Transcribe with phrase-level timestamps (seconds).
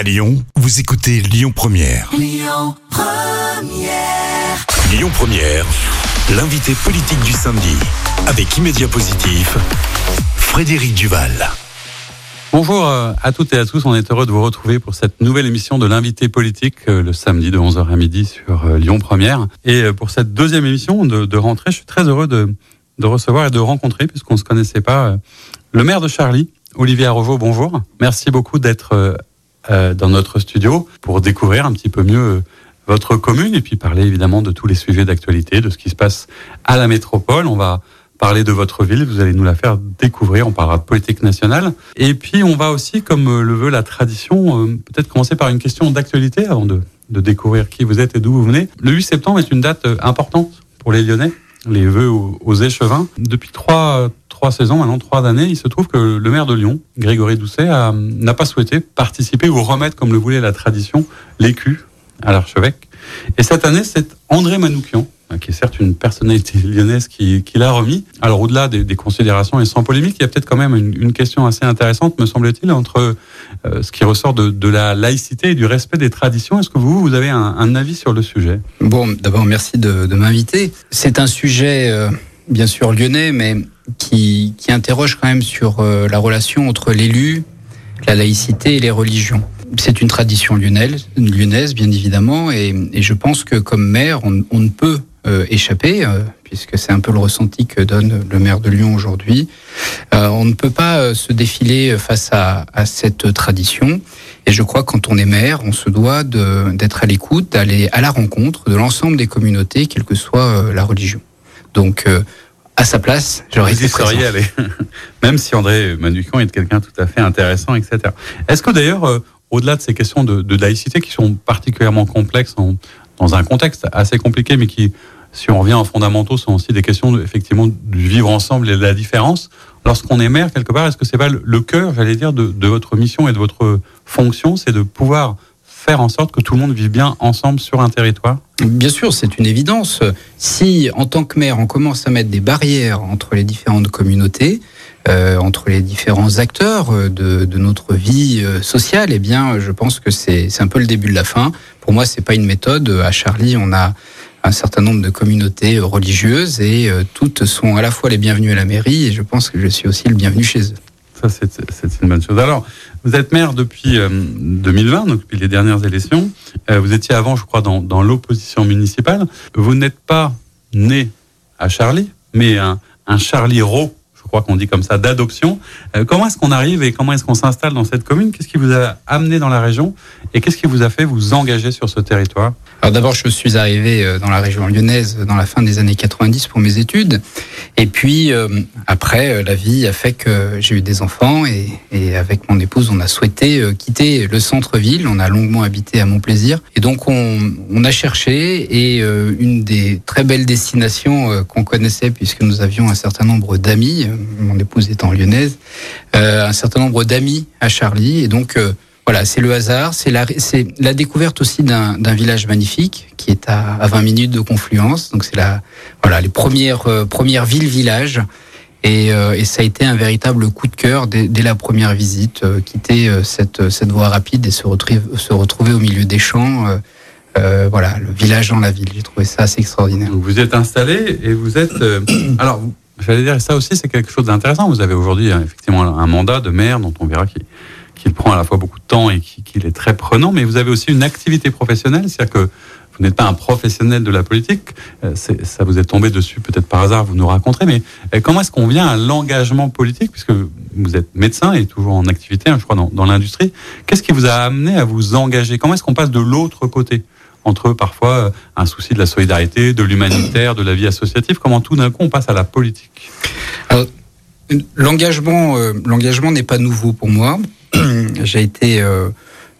[0.00, 2.10] À Lyon, vous écoutez Lyon Première.
[2.16, 2.74] Lyon
[5.12, 5.66] Première.
[6.34, 7.76] l'invité politique du samedi.
[8.26, 9.58] Avec Immédiat Positif,
[10.36, 11.50] Frédéric Duval.
[12.50, 15.20] Bonjour euh, à toutes et à tous, on est heureux de vous retrouver pour cette
[15.20, 19.00] nouvelle émission de l'invité politique euh, le samedi de 11h à midi sur euh, Lyon
[19.00, 19.48] Première.
[19.66, 22.54] Et pour cette deuxième émission de, rentrée, je suis très heureux de,
[22.98, 25.18] de recevoir et de rencontrer, puisqu'on ne se connaissait pas,
[25.72, 27.82] le maire de Charlie, Olivier Arrojo, bonjour.
[28.00, 29.18] Merci beaucoup d'être
[29.68, 32.42] dans notre studio pour découvrir un petit peu mieux euh,
[32.86, 35.94] votre commune et puis parler évidemment de tous les sujets d'actualité, de ce qui se
[35.94, 36.26] passe
[36.64, 37.46] à la métropole.
[37.46, 37.82] On va
[38.18, 41.72] parler de votre ville, vous allez nous la faire découvrir, on parlera de politique nationale.
[41.96, 45.58] Et puis on va aussi, comme euh, le veut la tradition, peut-être commencer par une
[45.58, 46.80] question d'actualité avant de,
[47.10, 48.68] de découvrir qui vous êtes et d'où vous venez.
[48.80, 51.32] Le 8 septembre est une date importante pour les Lyonnais
[51.68, 53.06] les vœux aux, échevins.
[53.18, 56.80] Depuis trois, trois saisons, maintenant trois années, il se trouve que le maire de Lyon,
[56.96, 61.04] Grégory Doucet, n'a pas souhaité participer ou remettre, comme le voulait la tradition,
[61.38, 61.84] l'écu
[62.22, 62.88] à l'archevêque.
[63.36, 67.70] Et cette année, c'est André Manoukian Hein, qui est certes une personnalité lyonnaise qui, l'a
[67.70, 68.04] remis.
[68.20, 71.46] Alors au-delà des, considérations et sans polémique, il y a peut-être quand même une, question
[71.46, 73.14] assez intéressante, me semble-t-il, entre
[73.64, 76.58] euh, ce qui ressort de, la laïcité et du respect des traditions.
[76.58, 78.60] Est-ce que vous, vous avez un, avis sur le sujet?
[78.80, 80.72] Bon, d'abord merci de, de m'inviter.
[80.90, 82.10] C'est un sujet euh,
[82.48, 83.56] bien sûr lyonnais, mais
[83.98, 87.44] qui, qui, interroge quand même sur euh, la relation entre l'élu,
[88.06, 89.42] la laïcité et les religions
[89.78, 94.42] c'est une tradition lyonnaise, lyonnaise bien évidemment, et, et, je pense que comme maire, on,
[94.50, 98.38] on ne peut euh, échapper, euh, puisque c'est un peu le ressenti que donne le
[98.38, 99.48] maire de Lyon aujourd'hui.
[100.14, 104.00] Euh, on ne peut pas se défiler face à, à, cette tradition.
[104.46, 107.90] Et je crois que quand on est maire, on se doit d'être à l'écoute, d'aller
[107.92, 111.20] à la rencontre de l'ensemble des communautés, quelle que soit la religion.
[111.74, 112.06] Donc,
[112.80, 114.08] à sa place, j'aurais été présent.
[114.08, 114.42] Allé.
[115.22, 117.98] Même si André Manucan est quelqu'un tout à fait intéressant, etc.
[118.48, 122.76] Est-ce que d'ailleurs, au-delà de ces questions de, de, laïcité qui sont particulièrement complexes en,
[123.18, 124.94] dans un contexte assez compliqué, mais qui,
[125.32, 128.76] si on revient en fondamentaux, sont aussi des questions de, effectivement du vivre ensemble et
[128.76, 129.50] de la différence.
[129.84, 132.66] Lorsqu'on est maire quelque part, est-ce que c'est pas le, cœur, j'allais dire, de, de,
[132.66, 136.60] votre mission et de votre fonction, c'est de pouvoir faire en sorte que tout le
[136.60, 138.38] monde vive bien ensemble sur un territoire?
[138.64, 140.00] Bien sûr, c'est une évidence.
[140.36, 144.60] Si, en tant que maire, on commence à mettre des barrières entre les différentes communautés,
[145.08, 149.98] euh, entre les différents acteurs de, de notre vie euh, sociale, eh bien, je pense
[149.98, 151.52] que c'est un peu le début de la fin.
[151.80, 152.90] Pour moi, c'est pas une méthode.
[153.02, 153.94] À Charlie, on a
[154.44, 158.52] un certain nombre de communautés religieuses et euh, toutes sont à la fois les bienvenues
[158.52, 160.89] à la mairie et je pense que je suis aussi le bienvenu chez eux.
[161.20, 162.38] Ça, c'est une bonne chose.
[162.38, 162.66] Alors,
[163.04, 166.30] vous êtes maire depuis 2020, donc depuis les dernières élections.
[166.68, 169.26] vous étiez avant, je crois, dans, dans l'opposition municipale.
[169.54, 170.32] Vous n'êtes pas
[170.72, 171.10] né
[171.58, 173.92] à Charlie, mais un, un Charlie Rowe
[174.30, 175.58] crois qu'on dit comme ça, d'adoption.
[175.96, 178.30] Euh, comment est-ce qu'on arrive et comment est-ce qu'on s'installe dans cette commune?
[178.30, 179.94] Qu'est-ce qui vous a amené dans la région
[180.32, 182.52] et qu'est-ce qui vous a fait vous engager sur ce territoire?
[182.80, 185.96] Alors d'abord, je suis arrivé euh, dans la région lyonnaise dans la fin des années
[185.96, 187.20] 90 pour mes études.
[187.76, 188.48] Et puis euh,
[188.86, 193.00] après, la vie a fait que j'ai eu des enfants et, avec mon épouse, on
[193.00, 195.08] a souhaité quitter le centre-ville.
[195.08, 197.38] On a longuement habité à Montplaisir et donc on,
[197.70, 202.94] on a cherché et une des très belles destinations qu'on connaissait puisque nous avions un
[202.94, 204.06] certain nombre d'amis
[204.38, 205.58] mon épouse étant lyonnaise,
[206.16, 208.24] euh, un certain nombre d'amis à Charlie.
[208.24, 208.72] Et donc, euh,
[209.06, 213.86] voilà, c'est le hasard, c'est la, découverte aussi d'un, village magnifique qui est à, à
[213.86, 215.10] 20 minutes de confluence.
[215.10, 215.62] Donc, c'est la,
[216.02, 218.22] voilà, les premières, euh, premières villes-villages.
[218.82, 219.10] Et,
[219.44, 223.92] ça a été un véritable coup de cœur dès, la première visite, quitter cette, cette
[223.92, 226.64] voie rapide et se retrouver, se retrouver au milieu des champs.
[227.36, 228.88] Voilà, le village dans la ville.
[228.94, 230.08] J'ai trouvé ça assez extraordinaire.
[230.14, 231.74] vous êtes installé et vous êtes.
[232.38, 232.62] alors,
[233.00, 234.68] J'allais dire, ça aussi, c'est quelque chose d'intéressant.
[234.68, 237.24] Vous avez aujourd'hui hein, effectivement un mandat de maire dont on verra
[237.94, 240.56] qu'il prend à la fois beaucoup de temps et qu'il est très prenant, mais vous
[240.56, 242.48] avez aussi une activité professionnelle, c'est-à-dire que
[243.00, 244.74] vous n'êtes pas un professionnel de la politique,
[245.04, 247.82] euh, ça vous est tombé dessus peut-être par hasard, vous nous raconterez, mais
[248.14, 252.06] euh, comment est-ce qu'on vient à l'engagement politique, puisque vous êtes médecin et toujours en
[252.06, 253.52] activité, hein, je crois, dans l'industrie,
[253.86, 255.56] qu'est-ce qui vous a amené à vous engager?
[255.58, 257.02] Comment est-ce qu'on passe de l'autre côté?
[257.44, 261.60] Entre parfois euh, un souci de la solidarité, de l'humanitaire, de la vie associative Comment
[261.60, 263.10] tout d'un coup on passe à la politique?
[264.74, 267.38] L'engagement, euh, l'engagement n'est pas nouveau pour moi.
[268.24, 269.10] J'ai été euh,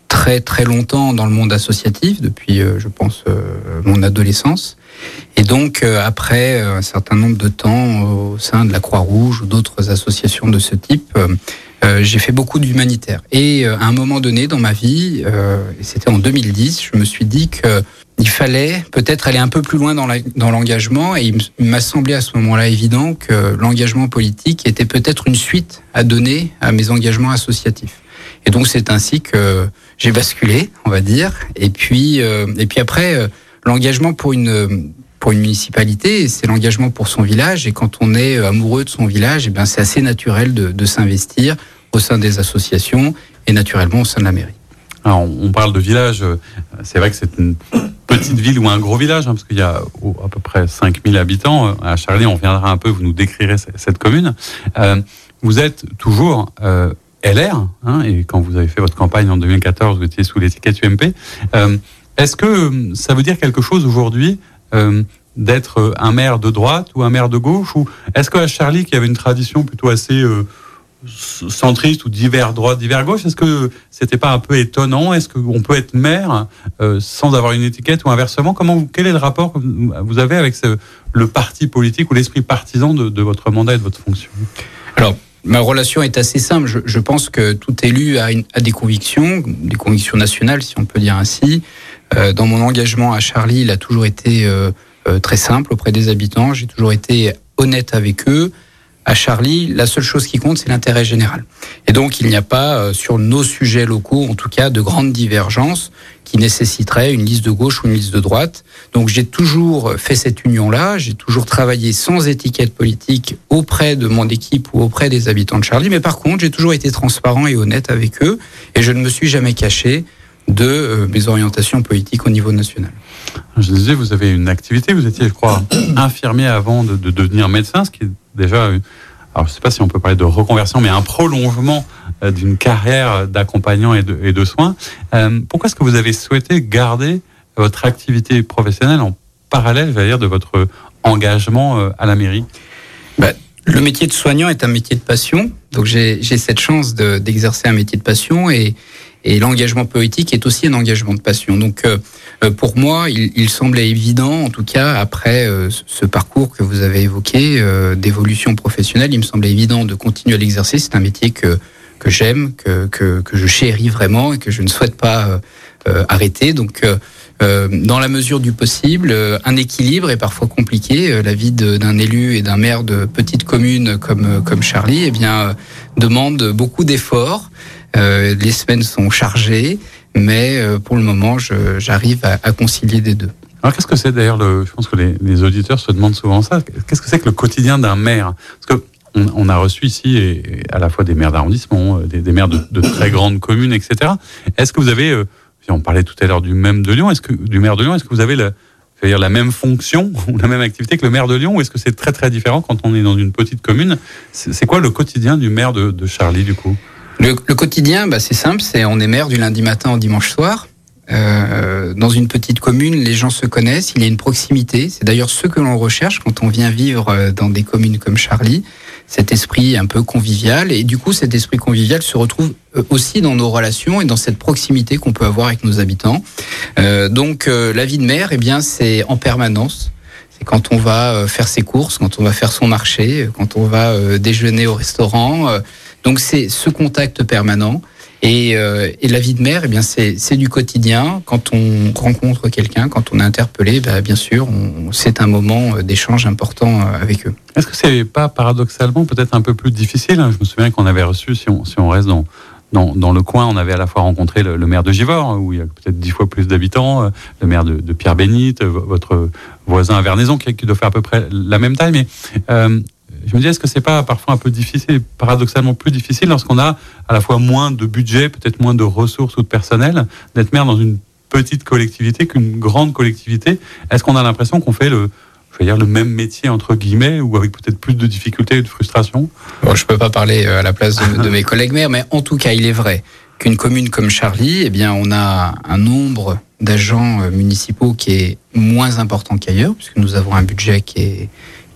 [0.08, 3.24] très très longtemps dans le monde associatif depuis, je pense,
[3.84, 4.76] mon adolescence.
[5.36, 9.90] Et donc, après un certain nombre de temps au sein de la Croix-Rouge ou d'autres
[9.90, 11.16] associations de ce type,
[11.82, 13.22] euh, j'ai fait beaucoup d'humanitaire.
[13.32, 17.04] Et euh, à un moment donné dans ma vie, euh, c'était en 2010, je me
[17.04, 17.82] suis dit que
[18.18, 22.20] il fallait peut-être aller un peu plus loin dans l'engagement et il m'a semblé à
[22.20, 27.30] ce moment-là évident que l'engagement politique était peut-être une suite à donner à mes engagements
[27.30, 28.02] associatifs.
[28.44, 31.32] Et donc c'est ainsi que j'ai basculé, on va dire.
[31.56, 33.28] Et puis, euh, et puis après, euh,
[33.64, 37.66] l'engagement pour une pour une municipalité, c'est l'engagement pour son village.
[37.66, 40.72] Et quand on est amoureux de son village, et eh bien c'est assez naturel de,
[40.72, 41.56] de s'investir
[41.92, 43.14] au sein des associations
[43.46, 44.54] et naturellement au sein de la mairie.
[45.04, 46.24] Alors, on parle de village,
[46.82, 47.54] c'est vrai que c'est une
[48.06, 51.16] petite ville ou un gros village, hein, parce qu'il y a à peu près 5000
[51.16, 51.76] habitants.
[51.80, 54.34] À Charlie, on reviendra un peu, vous nous décrirez cette commune.
[54.78, 55.00] Euh,
[55.42, 56.92] vous êtes toujours euh,
[57.24, 60.84] LR, hein, et quand vous avez fait votre campagne en 2014, vous étiez sous l'étiquette
[60.84, 61.14] UMP.
[61.54, 61.78] Euh,
[62.20, 64.38] Est-ce que ça veut dire quelque chose aujourd'hui
[64.74, 65.02] euh,
[65.36, 68.94] d'être un maire de droite ou un maire de gauche Ou est-ce qu'à Charlie, qui
[68.94, 70.46] avait une tradition plutôt assez euh,
[71.06, 75.14] centriste ou divers droite, divers gauche, est-ce que c'était pas un peu étonnant?
[75.14, 76.46] Est-ce qu'on peut être maire
[76.82, 78.52] euh, sans avoir une étiquette ou inversement?
[78.52, 80.54] Comment quel est le rapport que vous avez avec
[81.14, 84.30] le parti politique ou l'esprit partisan de, votre mandat et de votre fonction?
[84.96, 85.16] Alors.
[85.42, 86.82] Ma relation est assez simple.
[86.84, 88.28] Je, pense que tout élu a,
[88.60, 91.62] des convictions, des convictions nationales, si on peut dire ainsi.
[92.16, 94.70] Euh, dans mon engagement à Charlie, il a toujours été euh,
[95.06, 96.54] euh très simple auprès des habitants.
[96.54, 98.52] J'ai toujours été honnête avec eux
[99.06, 101.44] à Charlie, la seule chose qui compte, c'est l'intérêt général.
[101.88, 105.12] Et donc, il n'y a pas, sur nos sujets locaux, en tout cas, de grandes
[105.12, 105.90] divergences
[106.24, 108.62] qui nécessiteraient une liste de gauche ou une liste de droite.
[108.92, 110.98] Donc, j'ai toujours fait cette union-là.
[110.98, 115.64] J'ai toujours travaillé sans étiquette politique auprès de mon équipe ou auprès des habitants de
[115.64, 115.88] Charlie.
[115.88, 118.38] Mais par contre, j'ai toujours été transparent et honnête avec eux.
[118.74, 120.04] Et je ne me suis jamais caché
[120.48, 122.92] de euh, mes orientations politiques au niveau national.
[123.56, 125.62] Je disais, vous avez une activité, vous étiez, je crois,
[125.96, 128.80] infirmier avant de, de devenir médecin, ce qui est déjà, alors
[129.36, 131.86] je ne sais pas si on peut parler de reconversion, mais un prolongement
[132.22, 134.74] euh, d'une carrière d'accompagnant et de, et de soins.
[135.14, 137.20] Euh, pourquoi est-ce que vous avez souhaité garder
[137.56, 139.16] votre activité professionnelle en
[139.50, 140.68] parallèle, dire, de votre
[141.02, 142.44] engagement à la mairie?
[143.18, 143.32] Bah,
[143.66, 147.68] Le métier de soignant est un métier de passion, donc j'ai cette chance d'exercer de,
[147.68, 148.74] un métier de passion et,
[149.24, 151.56] et l'engagement politique est aussi un engagement de passion.
[151.56, 156.50] Donc euh, pour moi, il, il, semblait évident, en tout cas après euh, ce parcours
[156.50, 160.78] que vous avez évoqué euh, d'évolution professionnelle, il me semblait évident de continuer à l'exercer.
[160.78, 161.58] C'est un métier que
[161.98, 165.38] que j'aime, que, que, que je chéris vraiment et que je ne souhaite pas
[165.86, 166.54] euh, arrêter.
[166.54, 169.14] Donc euh, dans la mesure du possible,
[169.44, 171.22] un équilibre est parfois compliqué.
[171.22, 175.56] La vie d'un élu et d'un maire de petite commune comme comme Charlie, eh bien
[175.98, 177.50] demande beaucoup d'efforts.
[177.96, 179.78] Euh, les semaines sont chargées,
[180.14, 181.38] mais euh, pour le moment,
[181.78, 183.30] j'arrive à, à, concilier des deux.
[183.62, 186.40] Alors qu'est-ce que c'est d'ailleurs le Je pense que les, les, auditeurs se demandent souvent
[186.42, 186.60] ça.
[186.86, 188.34] Qu'est-ce que c'est que le quotidien d'un maire?
[188.60, 188.84] Parce que
[189.14, 192.32] on, on, a reçu ici et, à la fois des maires d'arrondissement, euh, des, des,
[192.32, 194.12] maires de, de, très grandes communes, etc.
[194.56, 195.24] Est-ce que vous avez, euh,
[195.68, 197.94] on parlait tout à l'heure du même de Lyon, est-ce que du maire de Lyon,
[197.94, 198.52] est-ce que vous avez le,
[198.96, 201.70] c'est-à-dire la même fonction ou la même activité que le maire de Lyon ou est-ce
[201.70, 203.96] que c'est très très différent quand on est dans une petite commune?
[204.32, 206.76] C'est quoi le quotidien du maire de, de Charlie du coup?
[207.20, 210.30] Le, le, quotidien, bah, c'est simple, c'est on est maire du lundi matin au dimanche
[210.30, 210.66] soir.
[211.12, 214.88] Euh, dans une petite commune, les gens se connaissent, il y a une proximité.
[214.88, 218.62] C'est d'ailleurs ce que l'on recherche quand on vient vivre dans des communes comme Charlie,
[219.06, 220.70] cet esprit un peu convivial.
[220.70, 222.52] Et du coup, cet esprit convivial se retrouve
[222.90, 226.22] aussi dans nos relations et dans cette proximité qu'on peut avoir avec nos habitants.
[226.78, 229.90] Euh, donc, euh, la vie de maire, eh bien, c'est en permanence.
[230.30, 233.64] C'est quand on va faire ses courses, quand on va faire son marché, quand on
[233.64, 235.60] va déjeuner au restaurant.
[236.04, 237.82] Donc c'est ce contact permanent.
[238.22, 241.22] Et, euh, et, la vie de mère, eh bien c'est du quotidien.
[241.24, 244.46] Quand on rencontre quelqu'un, quand on est interpellé, bah, bien sûr,
[244.92, 247.34] c'est un moment d'échange important avec eux.
[247.56, 251.02] Est-ce que c'est pas paradoxalement peut-être un peu plus difficile Je me souviens qu'on avait
[251.02, 252.26] reçu, si on, si on reste dans,
[252.74, 255.54] dans, dans, le coin, on avait à la fois rencontré le, maire de Givors, où
[255.54, 257.10] il y a peut-être dix fois plus d'habitants,
[257.40, 259.30] le maire de, Pierre-Bénite, votre
[259.66, 261.92] voisin à Vernaison, qui, qui, doit faire à peu près la même taille.
[261.92, 262.06] Mais
[262.50, 262.80] euh,
[263.26, 266.58] je me dis, est-ce que c'est pas parfois un peu difficile, paradoxalement plus difficile, lorsqu'on
[266.58, 270.52] a à la fois moins de budget, peut-être moins de ressources ou de personnel, d'être
[270.52, 270.98] maire dans une
[271.28, 273.58] petite collectivité qu'une grande collectivité?
[273.90, 275.10] Est-ce qu'on a l'impression qu'on fait le,
[275.58, 278.68] je dire, le même métier, entre guillemets, ou avec peut-être plus de difficultés et de
[278.68, 279.28] frustration?
[279.62, 282.04] Bon, Je ne peux pas parler à la place de, de mes collègues maires, mais
[282.10, 283.02] en tout cas, il est vrai
[283.38, 288.98] qu'une commune comme Charlie, eh bien, on a un nombre d'agents municipaux qui est moins
[288.98, 291.28] important qu'ailleurs, puisque nous avons un budget qui est,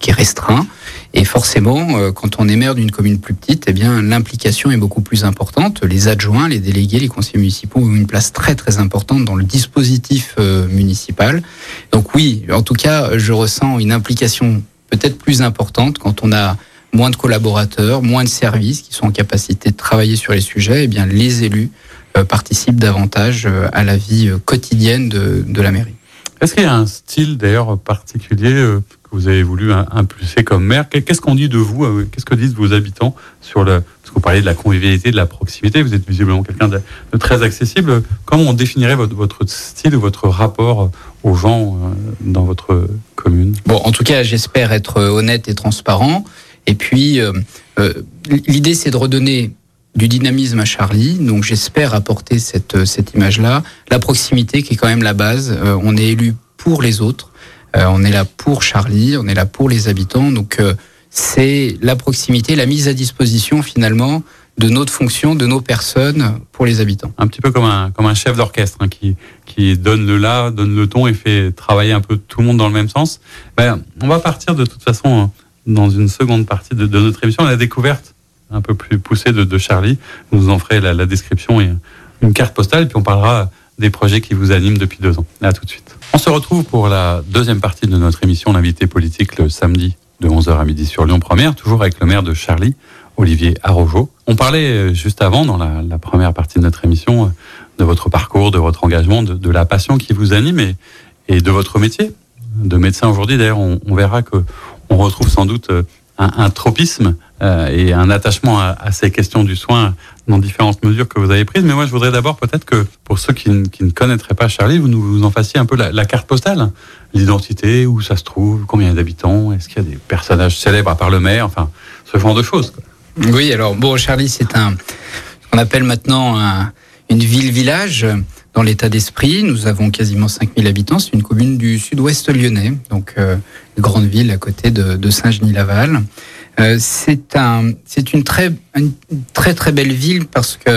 [0.05, 0.67] qui est restreint.
[1.15, 5.01] Et forcément, quand on est maire d'une commune plus petite, eh bien, l'implication est beaucoup
[5.01, 5.83] plus importante.
[5.83, 9.45] Les adjoints, les délégués, les conseillers municipaux ont une place très très importante dans le
[9.45, 11.43] dispositif euh, municipal.
[11.91, 16.59] Donc oui, en tout cas, je ressens une implication peut-être plus importante quand on a
[16.93, 20.85] moins de collaborateurs, moins de services qui sont en capacité de travailler sur les sujets.
[20.85, 21.71] Eh bien, les élus
[22.19, 25.95] euh, participent davantage euh, à la vie quotidienne de, de la mairie.
[26.41, 28.83] Est-ce qu'il y a un style d'ailleurs particulier euh,
[29.15, 32.73] vous avez voulu impulser comme maire Qu'est-ce qu'on dit de vous Qu'est-ce que disent vos
[32.73, 36.43] habitants sur le Parce vous parlez de la convivialité, de la proximité, vous êtes visiblement
[36.43, 36.81] quelqu'un de,
[37.19, 38.03] très accessible.
[38.25, 40.91] Comment on définirait votre, votre style ou votre rapport
[41.23, 43.55] aux gens euh, dans votre commune?
[43.67, 46.25] Bon, en tout cas, j'espère être honnête et transparent.
[46.67, 47.33] Et puis, euh,
[47.79, 47.93] euh,
[48.47, 49.53] l'idée, c'est de redonner
[49.97, 51.15] du dynamisme à Charlie.
[51.15, 53.63] Donc, j'espère apporter cette, cette image-là.
[53.91, 55.57] La proximité, qui est quand même la base.
[55.83, 57.31] on est élu pour les autres.
[57.77, 59.17] On est là pour Charlie.
[59.17, 60.31] On est là pour les habitants.
[60.31, 60.61] Donc,
[61.11, 64.23] c'est la proximité, la mise à disposition, finalement,
[64.59, 67.13] de notre fonction, de nos personnes pour les habitants.
[67.19, 69.17] Un petit peu comme un, comme un chef d'orchestre hein, qui,
[69.47, 72.57] qui donne le là, donne le ton et fait travailler un peu tout le monde
[72.57, 73.21] dans le même sens.
[73.57, 75.31] Ben, on va partir de toute façon hein,
[75.67, 78.15] dans une seconde partie de, de notre émission, la découverte
[78.51, 79.99] un peu plus poussée de, de Charlie.
[80.31, 81.71] Vous en ferez la, la, description et
[82.23, 85.27] une carte postale, puis on parlera des projets qui vous animent depuis deux ans.
[85.43, 85.97] À tout de suite.
[86.15, 90.29] On se retrouve pour la deuxième partie de notre émission, l'invité politique, le samedi de
[90.29, 92.77] 11h à midi sur Lyon Première, toujours avec le maire de Charlie,
[93.17, 94.13] Olivier Arrojo.
[94.29, 97.29] On parlait euh, juste avant, dans la, première partie de notre émission, euh,
[97.81, 100.75] de votre parcours, de votre engagement, de, la passion qui vous anime
[101.27, 102.13] et, de votre métier
[102.59, 103.37] de médecin aujourd'hui.
[103.37, 104.37] D'ailleurs, on, verra que
[104.91, 105.69] on retrouve sans doute
[106.21, 109.95] euh, un, tropisme et un attachement à, ces questions du soin
[110.29, 111.63] dans différentes mesures que vous avez prises.
[111.63, 114.89] Mais moi, je voudrais d'abord peut-être que pour ceux qui, ne connaîtraient pas Charlie, vous
[114.89, 116.71] nous en fassiez un peu la, carte postale,
[117.13, 120.97] l'identité, où ça se trouve, combien d'habitants, est-ce qu'il y a des personnages célèbres à
[120.97, 121.69] part le maire, enfin,
[122.11, 122.73] ce genre de choses.
[123.19, 124.75] Oui, alors bon, Charlie, c'est un,
[125.53, 126.39] on appelle maintenant
[127.11, 128.07] une ville-village
[128.55, 129.43] dans l'état d'esprit.
[129.43, 130.99] Nous avons quasiment 5000 habitants.
[130.99, 133.37] C'est une commune du sud-ouest lyonnais, donc euh,
[133.77, 136.03] une grande ville à côté de, Saint-Genis-Laval.
[136.61, 138.93] Euh, c'est un, c'est une très, une
[139.33, 140.71] très très belle ville parce que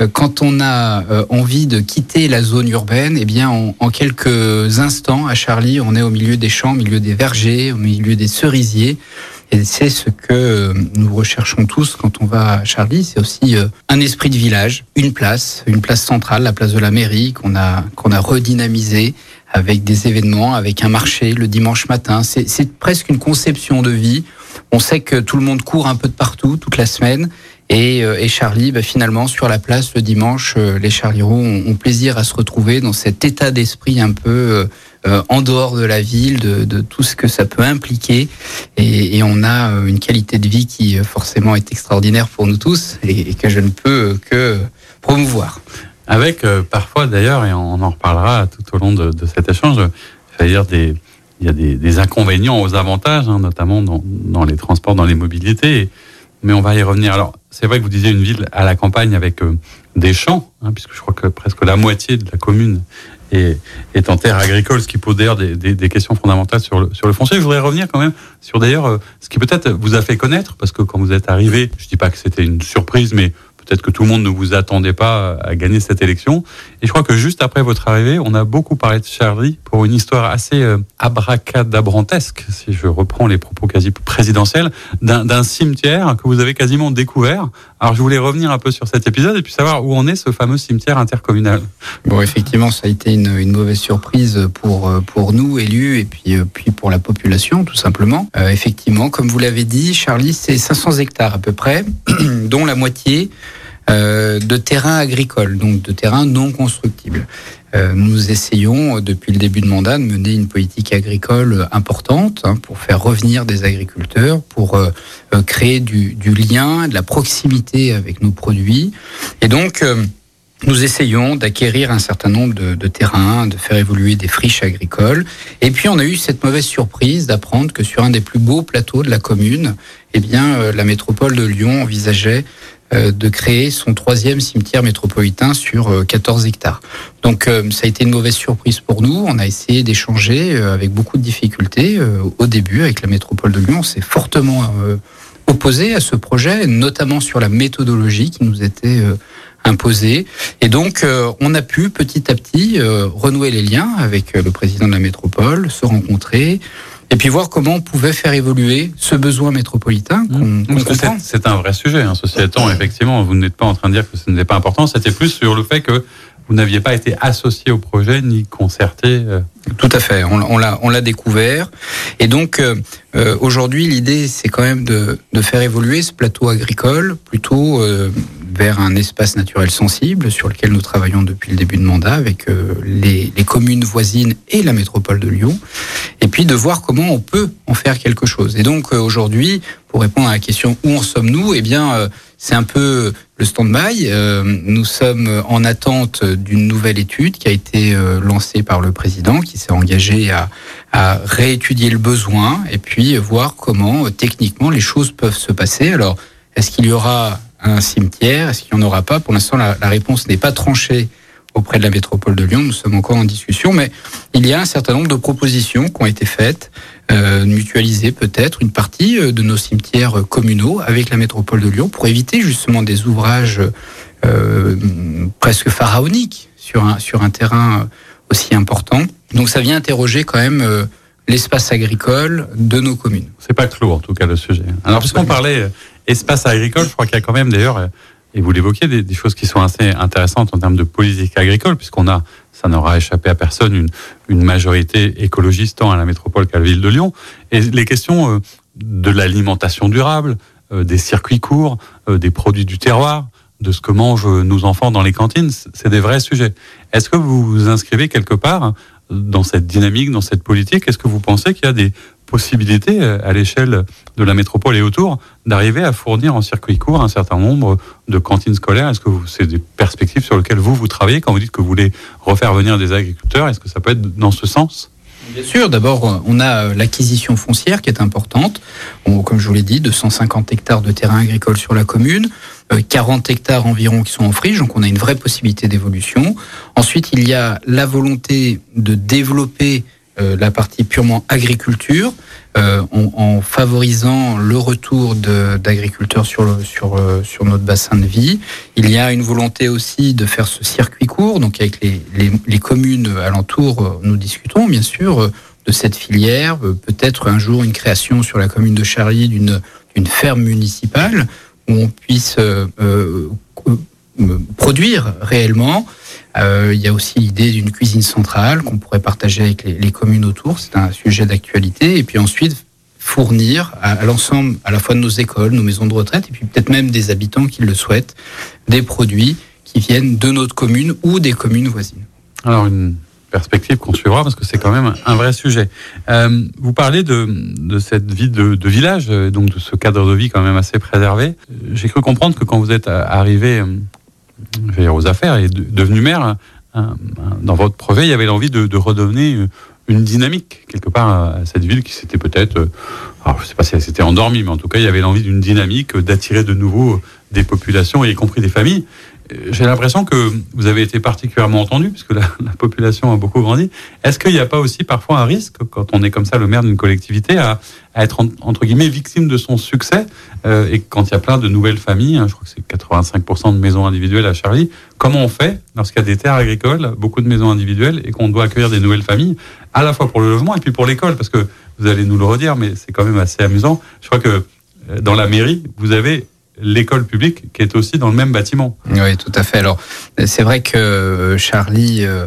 [0.00, 5.26] euh, quand on a envie de quitter la zone urbaine, eh bien, en quelques instants,
[5.26, 8.28] à Charlie, on est au milieu des champs, au milieu des vergers, au milieu des
[8.28, 8.96] cerisiers.
[9.52, 13.02] Et c'est ce que nous recherchons tous quand on va à Charlie.
[13.02, 16.78] C'est aussi euh, un esprit de village, une place, une place centrale, la place de
[16.78, 19.14] la mairie qu'on a qu'on a redynamisé
[19.52, 22.22] avec des événements, avec un marché le dimanche matin.
[22.22, 24.24] C'est presque une conception de vie.
[24.70, 27.28] On sait que tout le monde court un peu de partout toute la semaine.
[27.68, 31.64] Et, euh, et Charlie, bah, finalement, sur la place le dimanche, euh, les Charlieros ont,
[31.68, 34.68] ont, plaisir à se retrouver dans cet état d'esprit un peu
[35.06, 38.28] euh, en dehors de la ville, de, tout ce que ça peut impliquer.
[38.76, 42.58] Et, on a euh, une qualité de vie qui euh, forcément est extraordinaire pour nous
[42.58, 44.58] tous et, que je ne peux que
[45.00, 45.60] promouvoir.
[46.06, 49.78] Avec parfois d'ailleurs, et on en reparlera tout au long de, cet échange,
[50.40, 50.96] dire des,
[51.40, 55.14] il y a des, inconvénients aux avantages, hein, notamment dans, dans, les transports, dans les
[55.14, 55.88] mobilités.
[56.42, 57.12] mais on va y revenir.
[57.14, 59.40] Alors, c'est vrai que vous disiez une ville à la campagne avec
[59.94, 62.82] des champs, hein, puisque je crois que presque la moitié de la commune
[63.32, 63.58] est,
[63.94, 66.94] est en terre agricole, ce qui pose d'ailleurs des, des, des, questions fondamentales sur le,
[66.94, 67.36] sur le foncier.
[67.36, 70.56] Je voudrais revenir quand même sur d'ailleurs euh, ce qui peut-être vous a fait connaître,
[70.56, 73.32] parce que quand vous êtes arrivé, je dis pas que c'était une surprise, mais
[73.70, 76.42] Peut-être que tout le monde ne vous attendait pas à gagner cette élection.
[76.82, 79.84] Et je crois que juste après votre arrivée, on a beaucoup parlé de Charlie pour
[79.84, 84.70] une histoire assez euh, abracadabrantesque, si je reprends les propos quasi présidentiels,
[85.02, 87.48] d'un cimetière que vous avez quasiment découvert.
[87.82, 90.14] Alors je voulais revenir un peu sur cet épisode et puis savoir où en est
[90.14, 91.62] ce fameux cimetière intercommunal.
[92.04, 96.04] Bon, effectivement, ça a été une, une mauvaise surprise pour euh, pour nous élus et
[96.04, 98.28] puis euh, puis pour la population tout simplement.
[98.36, 101.86] Euh, effectivement, comme vous l'avez dit, Charlie, c'est 500 hectares à peu près,
[102.44, 103.30] dont la moitié
[103.90, 107.26] de terrains agricoles, donc de terrains non constructibles.
[107.74, 112.40] Euh, nous essayons euh, depuis le début de mandat de mener une politique agricole importante
[112.44, 114.76] hein, pour faire revenir des agriculteurs, pour
[115.46, 118.90] créer du, lien, de la proximité avec nos produits.
[119.40, 119.84] Et donc,
[120.66, 125.24] nous essayons d'acquérir un certain nombre de, terrains, de faire évoluer des friches agricoles.
[125.60, 128.62] Et puis, on a eu cette mauvaise surprise d'apprendre que sur un des plus beaux
[128.62, 129.76] plateaux de la commune,
[130.14, 136.04] eh bien, la métropole de Lyon envisageait euh, de créer son troisième cimetière métropolitain sur
[136.06, 136.80] 14 euh, hectares.
[137.22, 139.24] Donc euh, ça a été une mauvaise surprise pour nous.
[139.26, 142.00] On a essayé d'échanger avec beaucoup de difficultés
[142.38, 143.78] au début avec la métropole de Lyon.
[143.80, 144.72] On s'est fortement
[145.46, 149.02] opposé à ce projet, notamment sur la méthodologie qui nous était
[149.64, 150.26] imposée.
[150.60, 151.04] Et donc,
[151.40, 155.70] on a pu petit à petit renouer les liens avec le président de la métropole,
[155.70, 156.60] se rencontrer,
[157.10, 160.64] et puis voir comment on pouvait faire évoluer ce besoin métropolitain mmh.
[161.18, 162.02] C'est un vrai sujet.
[162.02, 162.14] Hein.
[162.14, 164.86] Ceci étant, effectivement, vous n'êtes pas en train de dire que ce n'est pas important.
[164.86, 166.04] C'était plus sur le fait que
[166.50, 169.22] vous n'aviez pas été associé au projet ni concerté.
[169.24, 169.40] Euh.
[169.78, 170.24] Tout à fait.
[170.24, 171.70] On, l'a on l'a découvert.
[172.18, 172.74] Et donc euh,
[173.14, 177.80] euh, aujourd'hui, l'idée, c'est quand même de, de, faire évoluer ce plateau agricole plutôt
[178.52, 182.46] vers un espace naturel sensible sur lequel nous travaillons depuis le début de mandat avec
[182.84, 185.56] les, les, communes voisines et la métropole de Lyon,
[186.20, 188.56] et puis de voir comment on peut en faire quelque chose.
[188.56, 192.10] Et donc aujourd'hui, pour répondre à la question où en sommes-nous, eh bien,
[192.42, 194.06] c'est un peu le stand-by.
[194.06, 198.92] Euh, nous sommes en attente d'une nouvelle étude qui a été euh, lancée par le
[198.92, 200.48] président, qui s'est engagé à,
[200.90, 205.92] à, réétudier le besoin et puis voir comment euh, techniquement les choses peuvent se passer.
[205.92, 206.16] Alors,
[206.56, 208.48] est-ce qu'il y aura un cimetière?
[208.48, 209.20] Est-ce qu'il n'y en aura pas?
[209.20, 211.10] Pour l'instant, la, la réponse n'est pas tranchée
[211.52, 212.60] auprès de la métropole de Lyon.
[212.60, 213.90] Nous sommes encore en discussion, mais
[214.32, 216.70] il y a un certain nombre de propositions qui ont été faites,
[217.10, 221.88] euh, mutualiser peut-être une partie euh, de nos cimetières communaux avec la métropole de Lyon
[221.88, 223.60] pour éviter justement des ouvrages
[224.24, 224.76] euh,
[225.40, 227.88] presque pharaoniques sur un, sur un terrain
[228.30, 229.02] aussi important.
[229.34, 230.84] Donc ça vient interroger quand même euh,
[231.26, 233.28] l'espace agricole de nos communes.
[233.38, 234.64] C'est pas clos en tout cas le sujet.
[234.84, 235.68] Alors puisqu'on parlait euh,
[236.06, 237.88] espace agricole, je crois qu'il y a quand même d'ailleurs
[238.34, 241.76] et vous l'évoquez, des, des, choses qui sont assez intéressantes en termes de politique agricole,
[241.76, 242.22] puisqu'on a,
[242.52, 243.88] ça n'aura échappé à personne, une,
[244.28, 247.12] une, majorité écologiste tant à la métropole qu'à la ville de Lyon.
[247.50, 248.38] Et les questions euh,
[248.76, 250.36] de l'alimentation durable,
[250.72, 253.28] euh, des circuits courts, euh, des produits du terroir,
[253.60, 256.54] de ce que mangent nos enfants dans les cantines, c'est des vrais sujets.
[256.94, 258.72] Est-ce que vous vous inscrivez quelque part
[259.10, 260.84] dans cette dynamique, dans cette politique?
[260.88, 261.92] Est-ce que vous pensez qu'il y a des
[262.30, 263.84] possibilité à l'échelle
[264.16, 267.76] de la métropole et autour d'arriver à fournir en circuit court un certain nombre
[268.08, 271.40] de cantines scolaires Est-ce que c'est des perspectives sur lesquelles vous, vous travaillez quand vous
[271.40, 273.48] dites que vous voulez refaire venir des agriculteurs?
[273.48, 274.90] Est-ce que ça peut être dans ce sens?
[275.34, 278.60] Bien sûr, d'abord, on a l'acquisition foncière qui est importante.
[279.24, 282.28] Comme je vous l'ai dit, 250 hectares de terrain agricole sur la commune,
[282.88, 286.34] 40 hectares environ qui sont en friche, donc on a une vraie possibilité d'évolution.
[286.74, 292.12] Ensuite, il y a la volonté de développer euh, la partie purement agriculture,
[292.58, 298.40] euh, en, favorisant le retour d'agriculteurs sur, euh, sur notre bassin de vie.
[298.74, 302.32] Il y a une volonté aussi de faire ce circuit court, donc avec les, les,
[302.48, 305.30] les communes alentours, nous discutons bien sûr
[305.64, 309.60] de cette filière, peut-être un jour une création sur la commune de Charlie d'une
[310.08, 311.28] ferme municipale
[311.68, 312.66] où on puisse euh,
[314.56, 315.86] produire réellement
[316.36, 320.24] euh, il y a aussi l'idée d'une cuisine centrale qu'on pourrait partager avec les, communes
[320.24, 320.58] autour.
[320.58, 321.98] C'est un sujet d'actualité.
[321.98, 322.64] Et puis ensuite,
[322.98, 326.46] fournir à, l'ensemble, à la fois de nos écoles, nos maisons de retraite, et puis
[326.46, 328.14] peut-être même des habitants qui le souhaitent,
[328.68, 332.04] des produits qui viennent de notre commune ou des communes voisines.
[332.44, 332.96] Alors, une
[333.30, 335.68] perspective qu'on suivra parce que c'est quand même un vrai sujet.
[336.08, 340.30] Euh, vous parlez de, cette vie de, de, village, donc de ce cadre de vie
[340.30, 341.34] quand même assez préservé.
[341.72, 343.62] J'ai cru comprendre que quand vous êtes arrivé
[344.90, 346.36] aux affaires, et devenu maire,
[346.74, 346.96] un,
[347.42, 349.46] dans votre projet, il y avait l'envie de, redonner
[349.88, 352.68] une dynamique quelque part à cette ville qui s'était peut-être,
[353.24, 355.00] alors je sais pas si elle s'était endormie, mais en tout cas, il y avait
[355.00, 357.00] l'envie d'une dynamique d'attirer de nouveau
[357.32, 358.84] des populations, y compris des familles.
[359.50, 363.70] J'ai l'impression que vous avez été particulièrement entendu, puisque la, la population a beaucoup grandi.
[364.04, 366.46] Est-ce qu'il n'y a pas aussi parfois un risque, quand on est comme ça le
[366.46, 367.60] maire d'une collectivité, à,
[367.94, 370.06] être en, entre guillemets victime de son succès
[370.46, 372.66] euh, Et quand il y a plein de nouvelles familles, hein, je crois que c'est
[372.66, 376.94] 85% de maisons individuelles à Charlie, comment on fait lorsqu'il y a des terres agricoles,
[376.96, 379.36] beaucoup de maisons individuelles, et qu'on doit accueillir des nouvelles familles,
[379.74, 381.16] à la fois pour le logement et puis pour l'école?
[381.16, 381.46] Parce que
[381.78, 383.80] vous allez nous le redire, mais c'est quand même assez amusant.
[384.00, 384.44] Je crois que
[385.00, 386.26] dans la mairie, vous avez
[386.60, 388.76] l'école publique qui est aussi dans le même bâtiment.
[388.90, 389.58] Oui, tout à fait.
[389.58, 389.78] Alors,
[390.24, 392.26] c'est vrai que Charlie euh,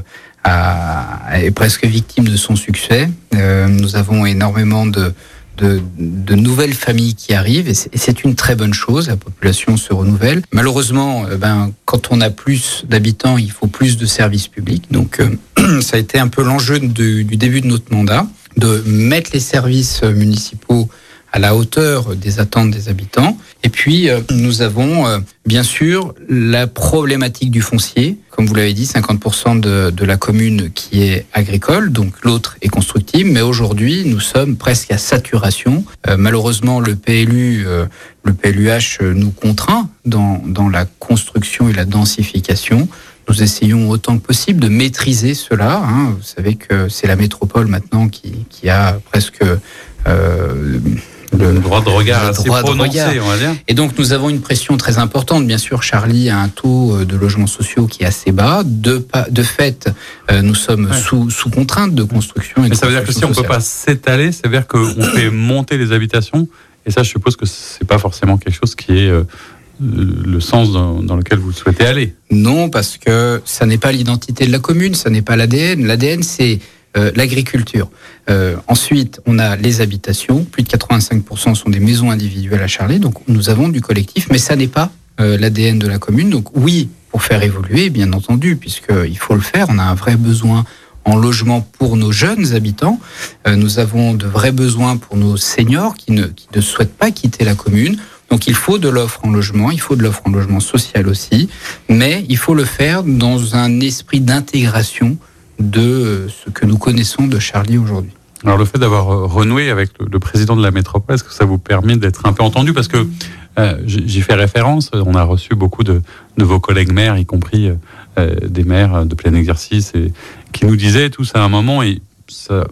[1.34, 3.10] est presque victime de son succès.
[3.36, 5.14] Euh, nous avons énormément de,
[5.58, 9.08] de, nouvelles familles qui arrivent et c'est une très bonne chose.
[9.08, 10.42] La population se renouvelle.
[10.52, 14.92] Malheureusement, euh, ben, quand on a plus d'habitants, il faut plus de services publics.
[14.92, 18.26] Donc, euh, ça a été un peu l'enjeu du début de notre mandat
[18.58, 20.88] de mettre les services municipaux
[21.32, 23.38] à la hauteur des attentes des habitants.
[23.64, 28.18] Et puis, euh, nous avons euh, bien sûr la problématique du foncier.
[28.30, 32.68] Comme vous l'avez dit, 50% de, de, la commune qui est agricole, donc l'autre est
[32.68, 33.30] constructible.
[33.30, 35.86] Mais aujourd'hui, nous sommes presque à saturation.
[36.08, 37.86] Euh, malheureusement, le PLU, euh,
[38.24, 42.90] le PLUH nous contraint dans, dans la construction et la densification.
[43.30, 45.78] Nous essayons autant que possible de maîtriser cela.
[45.78, 46.16] Hein.
[46.18, 49.42] Vous savez que c'est la métropole maintenant qui, qui a presque
[50.08, 50.80] euh,
[51.38, 53.26] le, droit de regard assez droit prononcé, de regard.
[53.26, 53.56] on va dire.
[53.68, 55.46] Et donc nous avons une pression très importante.
[55.46, 58.64] Bien sûr, Charlie a un taux de logements sociaux qui est assez bas.
[58.66, 59.90] De, de fait,
[60.32, 60.98] euh, nous sommes ouais.
[60.98, 62.62] sous, sous contrainte de construction.
[62.62, 65.02] Mais ça veut dire que si on ne peut pas s'étaler, ça veut dire qu'on
[65.02, 66.48] fait monter les habitations.
[66.86, 69.24] Et ça, je suppose que c'est pas forcément quelque chose qui est euh,
[69.80, 72.16] le sens dans, dans, lequel vous souhaitez aller.
[72.30, 75.86] Non, parce que ça n'est pas l'identité de la commune, ça n'est pas l'ADN.
[75.86, 76.60] L'ADN, c'est
[76.98, 77.90] euh, l'agriculture.
[78.30, 80.44] Euh, ensuite, on a les habitations.
[80.44, 83.00] Plus de 85% sont des maisons individuelles à Charlie.
[83.00, 86.30] Donc, nous avons du collectif, mais ça n'est pas euh, l'ADN de la commune.
[86.30, 89.68] Donc, oui, pour faire évoluer, bien entendu, puisqu'il faut le faire.
[89.70, 90.66] On a un vrai besoin
[91.06, 93.00] en logement pour nos jeunes habitants.
[93.48, 97.12] Euh, nous avons de vrais besoins pour nos seniors qui ne, qui ne souhaitent pas
[97.12, 97.98] quitter la commune.
[98.30, 101.50] Donc il faut de l'offre en logement, il faut de l'offre en logement social aussi,
[101.88, 105.18] mais il faut le faire dans un esprit d'intégration
[105.60, 108.12] de ce que nous connaissons de Charlie aujourd'hui.
[108.44, 111.58] Alors le fait d'avoir renoué avec le, président de la métropole, est-ce que ça vous
[111.58, 112.74] permet d'être un peu entendu?
[112.74, 113.08] Parce que
[113.58, 116.02] euh, j'y fais référence, on a reçu beaucoup de,
[116.38, 117.72] de vos collègues maires, y compris
[118.18, 120.12] euh, des maires de plein exercice, et,
[120.52, 122.02] qui nous disaient tous à un moment, et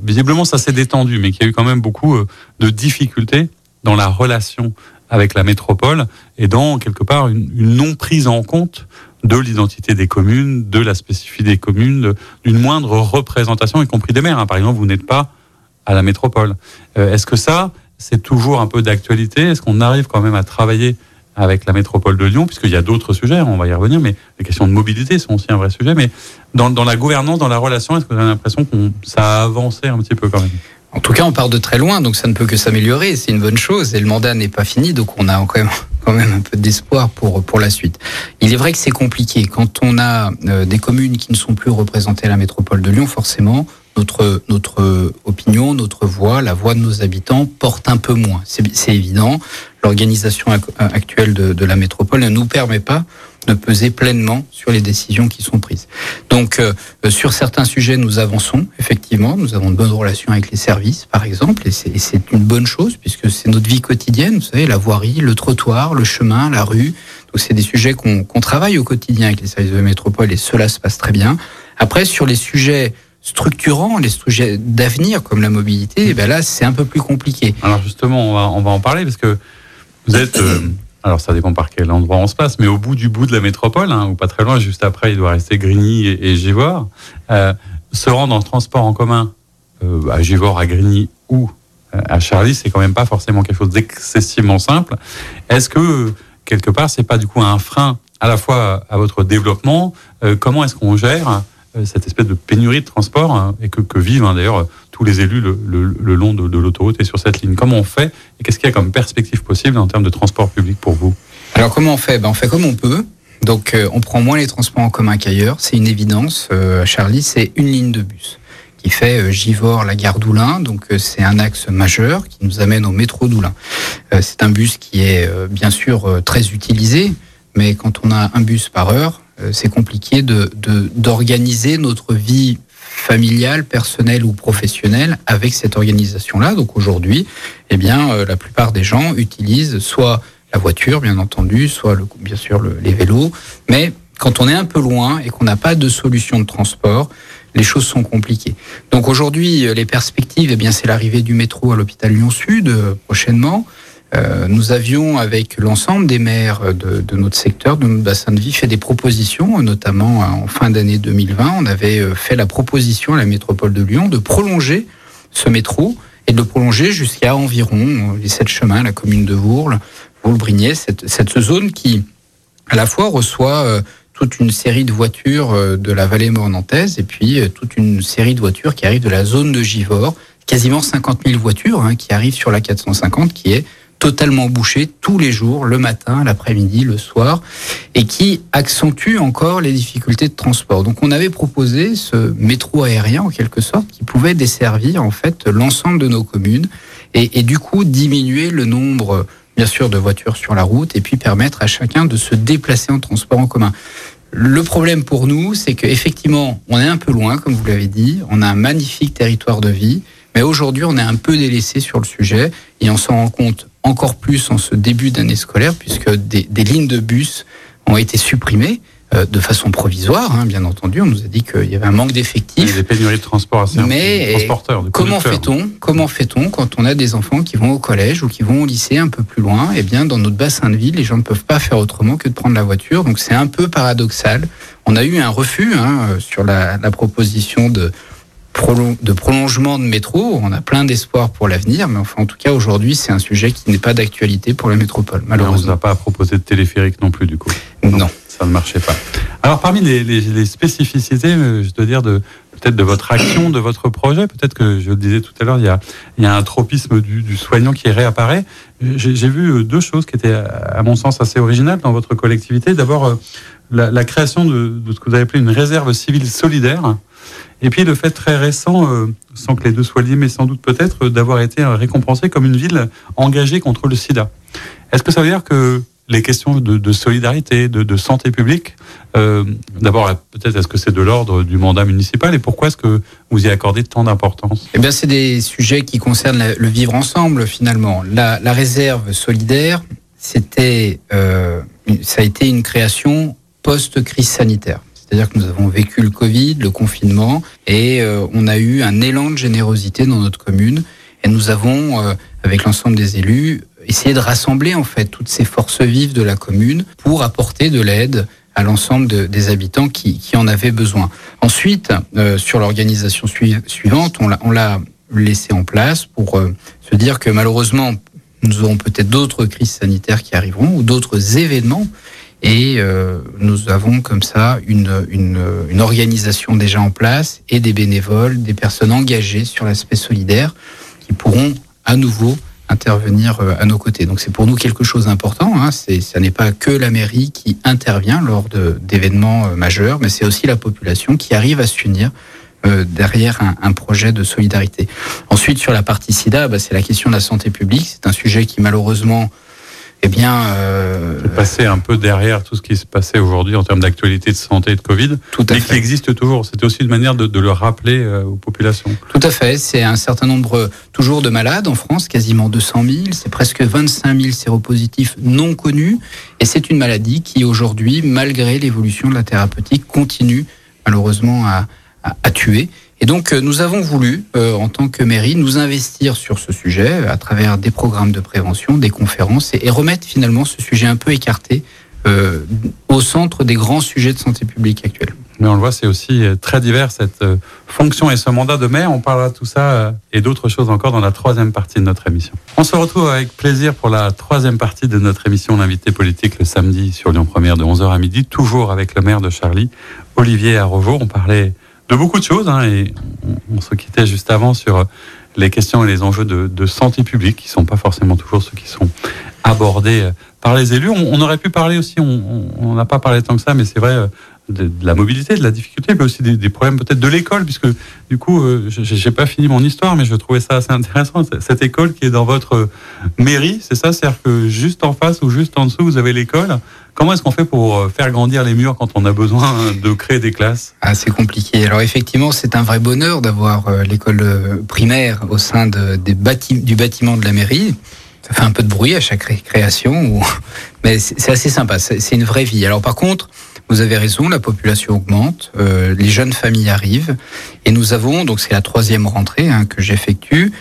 [0.01, 2.27] visiblement ça s'est détendu, mais qu'il y a eu quand même beaucoup euh,
[2.59, 3.49] de difficultés
[3.83, 4.73] dans la relation
[5.09, 6.05] avec la métropole
[6.37, 8.87] et dans quelque part une non prise en compte
[9.23, 14.21] de l'identité des communes, de la spécificité des communes, d'une moindre représentation, y compris des
[14.21, 14.39] maires.
[14.39, 14.45] Hein.
[14.45, 15.31] Par exemple, vous n'êtes pas
[15.85, 16.55] à la métropole.
[16.97, 19.41] Euh, est-ce que ça, c'est toujours un peu d'actualité?
[19.43, 20.95] Est-ce qu'on arrive quand même à travailler
[21.35, 24.15] avec la métropole de Lyon, puisqu'il y a d'autres sujets, on va y revenir, mais
[24.37, 25.95] les questions de mobilité sont aussi un vrai sujet.
[25.95, 26.09] Mais
[26.53, 29.43] dans, dans la gouvernance, dans la relation, est-ce que vous avez l'impression que ça a
[29.43, 30.49] avancé un petit peu quand même?
[30.91, 33.15] En tout cas, on part de très loin, donc ça ne peut que s'améliorer.
[33.15, 33.95] C'est une bonne chose.
[33.95, 35.69] Et le mandat n'est pas fini, donc on a quand même,
[36.03, 37.99] quand même un peu d'espoir pour pour la suite.
[38.41, 41.53] Il est vrai que c'est compliqué quand on a euh, des communes qui ne sont
[41.53, 43.07] plus représentées à la métropole de Lyon.
[43.07, 43.65] Forcément,
[43.97, 48.41] notre, notre opinion, notre voix, la voix de nos habitants porte un peu moins.
[48.45, 49.39] C'est évident.
[49.83, 53.03] L'organisation actuelle de, de, la métropole ne nous permet pas
[53.47, 55.87] de peser pleinement sur les décisions qui sont prises.
[56.29, 56.73] Donc, euh,
[57.09, 59.35] sur certains sujets, nous avançons, effectivement.
[59.35, 62.97] Nous avons de bonnes relations avec les services, par exemple, et c'est une bonne chose,
[62.97, 66.93] puisque c'est notre vie quotidienne, vous savez, la voirie, le trottoir, le chemin, la rue.
[67.33, 70.37] Donc, c'est des sujets qu'on travaille au quotidien avec les services de la métropole, et
[70.37, 71.37] cela se passe très bien.
[71.77, 76.65] Après, sur les sujets structurants, les sujets d'avenir comme la mobilité, eh ben là c'est
[76.65, 77.53] un peu plus compliqué.
[77.61, 79.37] Alors justement, on va, on va en parler parce que
[80.07, 80.59] vous êtes, euh,
[81.03, 83.31] alors ça dépend par quel endroit on se passe, mais au bout du bout de
[83.31, 86.53] la métropole, hein, ou pas très loin, juste après, il doit rester Grigny et, et.
[87.31, 87.53] Euh,
[87.91, 89.33] se rendre en transport en commun
[89.83, 91.49] euh, à Givors, à Grigny ou
[91.95, 94.95] euh, à Charlie, c'est quand même pas forcément quelque chose d'excessivement simple.
[95.49, 96.13] Est-ce que
[96.45, 100.35] quelque part, c'est pas du coup un frein à la fois à votre développement euh,
[100.35, 101.43] Comment est-ce qu'on gère
[101.75, 104.67] euh, cette espèce de pénurie de transport hein, et que, que vivent hein, d'ailleurs
[105.03, 107.55] les élus le, long de, l'autoroute et sur cette ligne.
[107.55, 110.49] Comment on fait et qu'est-ce qu'il y a comme perspective possible en termes de transport
[110.49, 111.13] public pour vous?
[111.55, 112.19] Alors comment on fait?
[112.19, 113.05] Ben, On fait comme on peut.
[113.43, 116.47] Donc euh, on prend moins les transports en commun qu'ailleurs, c'est une évidence.
[116.51, 118.39] Euh, Charlie, c'est une ligne de bus
[118.81, 120.59] qui fait euh, Givors, la gare d'Oulin.
[120.59, 123.53] Donc euh, c'est un axe majeur qui nous amène au métro d'Oulin.
[124.13, 127.13] Euh, c'est un bus qui est bien sûr très utilisé,
[127.55, 130.51] mais quand on a un bus par heure, c'est compliqué de
[130.95, 132.59] d'organiser notre vie
[133.01, 136.53] familiale, personnelle ou professionnelle avec cette organisation-là.
[136.53, 137.25] Donc aujourd'hui,
[137.71, 140.21] eh bien, euh, la plupart des gens utilisent soit
[140.53, 143.31] la voiture, bien entendu, soit le, bien sûr le, les vélos.
[143.69, 147.09] Mais quand on est un peu loin et qu'on n'a pas de solution de transport,
[147.55, 148.55] les choses sont compliquées.
[148.91, 152.93] Donc aujourd'hui, les perspectives, eh bien, c'est l'arrivée du métro à l'hôpital Lyon Sud euh,
[153.07, 153.65] prochainement.
[154.13, 158.39] Euh, nous avions, avec l'ensemble des maires de, de, notre secteur, de notre bassin de
[158.41, 161.53] vie, fait des propositions, notamment en fin d'année 2020.
[161.59, 164.85] On avait euh, fait la proposition à la métropole de Lyon de prolonger
[165.31, 165.95] ce métro
[166.27, 169.79] et de le prolonger jusqu'à environ les sept chemins, la commune de Vourles,
[170.23, 172.03] Vourles-Brigné, cette, cette zone qui,
[172.69, 173.81] à la fois, reçoit euh,
[174.13, 178.39] toute une série de voitures de la vallée mornantaise et puis toute une série de
[178.39, 182.35] voitures qui arrivent de la zone de Givors, quasiment 50 000 voitures hein, qui arrivent
[182.35, 183.65] sur la 450, qui est
[184.01, 187.43] totalement bouché tous les jours, le matin, l'après-midi, le soir,
[187.93, 190.83] et qui accentue encore les difficultés de transport.
[190.83, 195.47] Donc on avait proposé ce métro aérien en quelque sorte qui pouvait desservir en fait
[195.47, 196.67] l'ensemble de nos communes
[197.13, 201.01] et, et, du coup diminuer le nombre bien sûr de voitures sur la route et
[201.01, 203.71] puis permettre à chacun de se déplacer en transport en commun.
[204.31, 208.21] Le problème pour nous, c'est qu'effectivement, on est un peu loin, comme vous l'avez dit,
[208.31, 210.01] on a un magnifique territoire de vie,
[210.33, 213.67] mais aujourd'hui, on est un peu délaissé sur le sujet et on s'en rend compte
[213.83, 217.45] encore plus en ce début d'année scolaire, puisque des, des, lignes de bus
[217.87, 218.81] ont été supprimées
[219.13, 221.01] euh, de façon provisoire, hein, bien entendu.
[221.01, 222.75] On nous a dit qu'il y avait un manque d'effectifs.
[222.75, 224.85] Des pénuries de transport assez Mais transporteurs.
[224.91, 228.43] Comment fait-on Comment fait-on quand on a des enfants qui vont au collège ou qui
[228.43, 229.71] vont au lycée un peu plus loin?
[229.75, 232.29] Eh bien, dans notre bassin de vie, les gens ne peuvent pas faire autrement que
[232.29, 233.03] de prendre la voiture.
[233.03, 234.47] Donc, c'est un peu paradoxal.
[234.85, 237.91] On a eu un refus hein, sur la, la proposition de
[239.01, 240.39] de prolongement de métro.
[240.41, 243.51] On a plein d'espoir pour l'avenir, mais enfin, en tout cas, aujourd'hui, c'est un sujet
[243.51, 245.57] qui n'est pas d'actualité pour la métropole, malheureusement.
[245.57, 247.51] on ne vous a pas proposé de téléphérique non plus, du coup.
[247.83, 248.09] Non.
[248.27, 248.95] ça ne marchait pas.
[249.43, 253.49] Alors, parmi les, les, les spécificités, euh, je dois dire, de peut-être de votre action,
[253.49, 255.79] de votre projet, peut-être que je le disais tout à l'heure, il y a,
[256.17, 258.45] il y a un tropisme du, du soignant qui réapparaît.
[258.81, 262.73] J'ai vu deux choses qui étaient, à mon sens, assez originales dans votre collectivité.
[262.73, 263.17] D'abord,
[263.71, 266.97] la, création de, ce que vous avez appelé une réserve civile solidaire.
[267.61, 268.89] Et puis le fait très récent,
[269.35, 272.57] sans que les deux soient liés, mais sans doute peut-être, d'avoir été récompensé comme une
[272.57, 274.31] ville engagée contre le sida.
[274.91, 278.75] Est-ce que ça veut dire que les questions de, solidarité, de, santé publique.
[279.15, 279.43] Euh,
[279.79, 283.45] d'abord, peut-être est-ce que c'est de l'ordre du mandat municipal et pourquoi est-ce que vous
[283.45, 284.67] y accordez tant d'importance?
[284.73, 288.03] Eh bien, c'est des sujets qui concernent le vivre ensemble finalement.
[288.03, 289.81] La, réserve solidaire,
[290.17, 291.61] c'était, euh,
[292.01, 294.81] ça a été une création post-crise sanitaire.
[295.11, 299.01] C'est-à-dire que nous avons vécu le Covid, le confinement, et euh, on a eu un
[299.01, 300.83] élan de générosité dans notre commune.
[301.23, 302.01] Et nous avons,
[302.43, 306.35] avec l'ensemble des élus, essayer de rassembler en fait toutes ces forces vives de la
[306.35, 311.09] commune pour apporter de l'aide à l'ensemble des habitants qui, en avaient besoin.
[311.41, 314.81] Ensuite, euh, sur l'organisation suivante, on l'a
[315.13, 317.93] laissé en place pour euh, se dire que malheureusement,
[318.43, 321.87] nous aurons peut-être d'autres crises sanitaires qui arriveront ou d'autres événements.
[322.43, 327.71] Et euh, nous avons comme ça une, une, une, organisation déjà en place et des
[327.71, 330.55] bénévoles, des personnes engagées sur l'aspect solidaire
[331.01, 331.53] qui pourront
[331.85, 332.35] à nouveau
[332.71, 334.05] intervenir euh, à nos côtés.
[334.05, 335.53] Donc c'est pour nous quelque chose d'important.
[335.55, 335.69] Hein.
[335.71, 338.45] Ça n'est pas que la mairie qui intervient lors
[338.81, 342.11] d'événements euh, majeurs, mais c'est aussi la population qui arrive à s'unir
[342.65, 344.87] euh, derrière un, un, projet de solidarité.
[345.29, 347.87] Ensuite, sur la partie SIDA, bah, c'est la question de la santé publique.
[347.87, 349.29] C'est un sujet qui malheureusement
[350.03, 353.79] eh bien, euh, passer un peu derrière tout ce qui se passait aujourd'hui en termes
[353.81, 356.45] d'actualité de santé et de Covid, tout à mais qui existe toujours.
[356.45, 358.89] C'était aussi une manière de, de le rappeler euh, aux populations.
[359.09, 359.57] Tout à fait.
[359.57, 362.95] C'est un certain nombre toujours de malades en France, quasiment 200 000.
[363.11, 365.99] C'est presque 25 000 séropositifs non connus,
[366.39, 370.45] et c'est une maladie qui aujourd'hui, malgré l'évolution de la thérapeutique, continue
[370.85, 371.67] malheureusement à,
[372.03, 372.69] à, à tuer.
[373.01, 376.53] Et donc, euh, nous avons voulu, euh, en tant que mairie, nous investir sur ce
[376.53, 380.95] sujet à travers des programmes de prévention, des conférences, et, remettre finalement ce sujet un
[380.97, 381.63] peu écarté
[382.05, 382.41] euh,
[382.89, 385.15] au centre des grands sujets de santé publique actuels.
[385.39, 387.25] Mais on le voit, c'est aussi très divers cette
[387.65, 388.91] fonction et ce mandat de maire.
[388.91, 392.05] On parlera de tout ça et d'autres choses encore dans la troisième partie de notre
[392.07, 392.33] émission.
[392.57, 396.45] On se retrouve avec plaisir pour la troisième partie de notre émission L'invité politique le
[396.45, 399.71] samedi sur Lyon Première de 11h à midi, toujours avec le maire de Charlie,
[400.15, 400.99] Olivier Arrovo.
[401.01, 401.53] On parlait
[401.91, 402.47] de beaucoup de choses.
[402.49, 402.93] Hein, et
[403.53, 404.85] on, se quittait juste avant sur
[405.35, 408.67] les questions et les enjeux de, santé publique, qui sont pas forcément toujours ceux qui
[408.67, 408.89] sont
[409.43, 410.89] abordés par les élus.
[410.89, 414.09] On, aurait pu parler aussi, on n'a pas parlé tant que ça, mais c'est vrai,
[414.51, 417.67] de, la mobilité, de la difficulté, mais aussi des, problèmes peut-être de l'école, puisque
[418.09, 421.23] du coup, euh, je n'ai pas fini mon histoire, mais je trouvais ça assez intéressant.
[421.39, 422.69] Cette école qui est dans votre
[423.17, 423.93] mairie, c'est ça?
[423.93, 426.59] C'est-à-dire que juste en face ou juste en dessous, vous avez l'école.
[426.93, 429.93] Comment est-ce qu'on fait pour euh, faire grandir les murs quand on a besoin de
[429.93, 430.75] créer des classes?
[430.81, 431.65] Ah, C'est compliqué.
[431.65, 437.23] Alors effectivement, c'est un vrai bonheur d'avoir euh, l'école primaire au sein du bâtiment de
[437.25, 437.75] la mairie.
[438.21, 440.21] Ça fait un peu de bruit à chaque création,
[440.83, 441.79] mais c'est assez sympa.
[441.79, 442.65] C'est une vraie vie.
[442.65, 443.29] Alors par contre,
[443.71, 447.15] vous avez raison, la population augmente, euh, les jeunes familles arrivent,
[447.63, 450.51] et nous avons, donc c'est la troisième rentrée hein, que j'effectue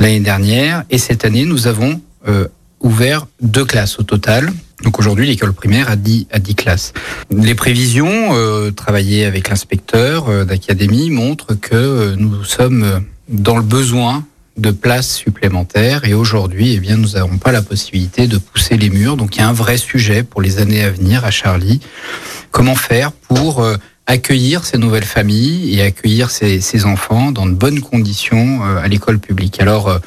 [0.00, 2.48] l'année dernière, et cette année nous avons euh,
[2.80, 4.52] ouvert deux classes au total.
[4.82, 6.92] Donc aujourd'hui, l'école primaire a 10, à 10 classes.
[7.30, 13.62] Les prévisions, euh, travaillées avec l'inspecteur euh, d'académie, montrent que euh, nous sommes dans le
[13.62, 14.24] besoin
[14.56, 16.04] de places supplémentaires.
[16.04, 19.16] Et aujourd'hui, eh bien, nous n'avons pas la possibilité de pousser les murs.
[19.16, 21.80] Donc il y a un vrai sujet pour les années à venir à Charlie.
[22.50, 27.80] Comment faire pour euh, accueillir ces nouvelles familles et accueillir ces, enfants dans de bonnes
[27.80, 29.60] conditions euh, à l'école publique?
[29.60, 29.98] Alors euh,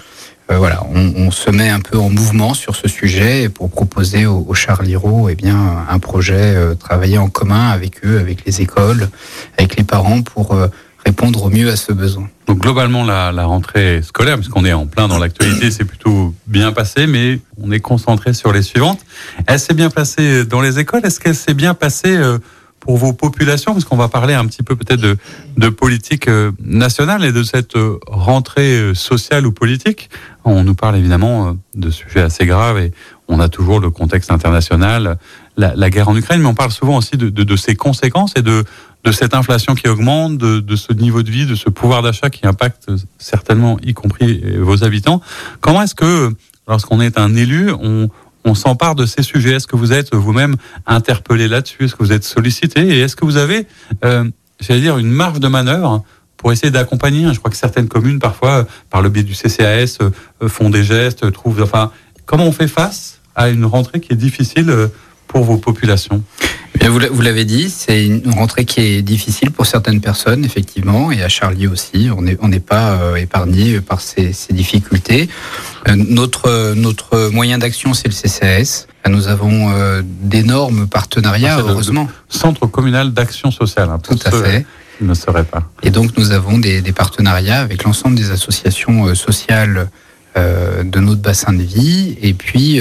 [0.52, 4.56] voilà, on, se met un peu en mouvement sur ce sujet pour proposer aux, aux
[4.56, 9.10] Charliro eh bien un projet travailler en commun avec eux, avec les écoles,
[9.60, 10.58] avec les parents pour
[11.10, 12.30] répondre au mieux à ce besoin.
[12.45, 17.08] Donc globalement, la, rentrée scolaire, puisqu'on est en plein dans l'actualité, c'est plutôt bien passé,
[17.08, 19.00] mais on est concentré sur les suivantes.
[19.48, 21.02] Elle s'est bien passée dans les écoles.
[21.04, 22.38] Est-ce qu'elle s'est bien passée euh,
[22.80, 23.74] pour vos populations?
[23.74, 25.17] Parce qu'on va parler un petit peu peut-être de,
[25.58, 30.12] de, politique euh, nationale et de cette euh, rentrée sociale ou politique.
[30.45, 32.91] On nous parle évidemment de sujets assez graves et
[33.28, 35.17] on a toujours le contexte international,
[35.60, 38.34] la, la guerre en Ukraine, mais on parle souvent aussi de, de, de ses conséquences
[38.36, 38.63] et de
[39.06, 42.45] de cette inflation qui augmente, de, ce niveau de vie, de ce pouvoir d'achat qui
[42.45, 45.22] impacte certainement, y compris vos habitants.
[45.62, 46.34] Comment est-ce que,
[46.67, 48.10] lorsqu'on est un élu, on,
[48.56, 49.54] s'empare de ces sujets?
[49.54, 50.56] Est-ce que vous êtes vous-même
[50.88, 51.86] interpellé là-dessus?
[51.86, 52.82] Est-ce que vous êtes sollicité?
[52.82, 53.67] Et est-ce que vous avez,
[54.04, 54.26] euh,
[54.60, 56.04] j'allais dire, une marge de manœuvre
[56.36, 57.32] pour essayer d'accompagner?
[57.32, 61.32] Je crois que certaines communes, parfois, par le biais du CCAS, euh, font des gestes,
[61.32, 61.62] trouvent...
[61.62, 61.91] Enfin,
[62.26, 64.88] comment on fait face à une rentrée qui est difficile euh,
[65.30, 66.22] pour vos populations
[66.88, 71.30] vous l'avez dit, c'est une rentrée qui est difficile pour certaines personnes, effectivement, et à
[71.30, 72.10] Charlie aussi.
[72.15, 75.30] On n'est on pas euh, épargné par ces, difficultés.
[75.88, 78.88] Euh, notre, notre moyen d'action, c'est le CCAS.
[79.08, 82.08] Nous avons euh, d'énormes partenariats, ah, heureusement.
[82.28, 83.89] Centre communal d'action sociale.
[83.89, 84.65] Hein, Tout à fait.
[85.02, 85.63] ne serait pas.
[85.84, 89.89] Et donc, nous avons des, des partenariats avec l'ensemble des associations sociales
[90.36, 92.18] de notre bassin de vie.
[92.22, 92.80] Et puis,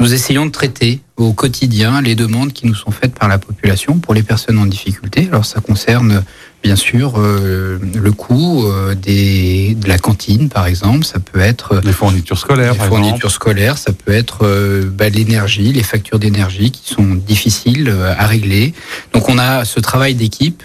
[0.00, 3.98] nous essayons de traiter au quotidien les demandes qui nous sont faites par la population
[3.98, 5.28] pour les personnes en difficulté.
[5.30, 6.22] Alors ça concerne
[6.62, 11.80] bien sûr euh, le coût euh, des, de la cantine par exemple, ça peut être
[11.84, 16.70] les fournitures scolaires, les fournitures scolaires, ça peut être euh, bah, l'énergie, les factures d'énergie
[16.70, 18.74] qui sont difficiles à régler.
[19.12, 20.62] Donc on a ce travail d'équipe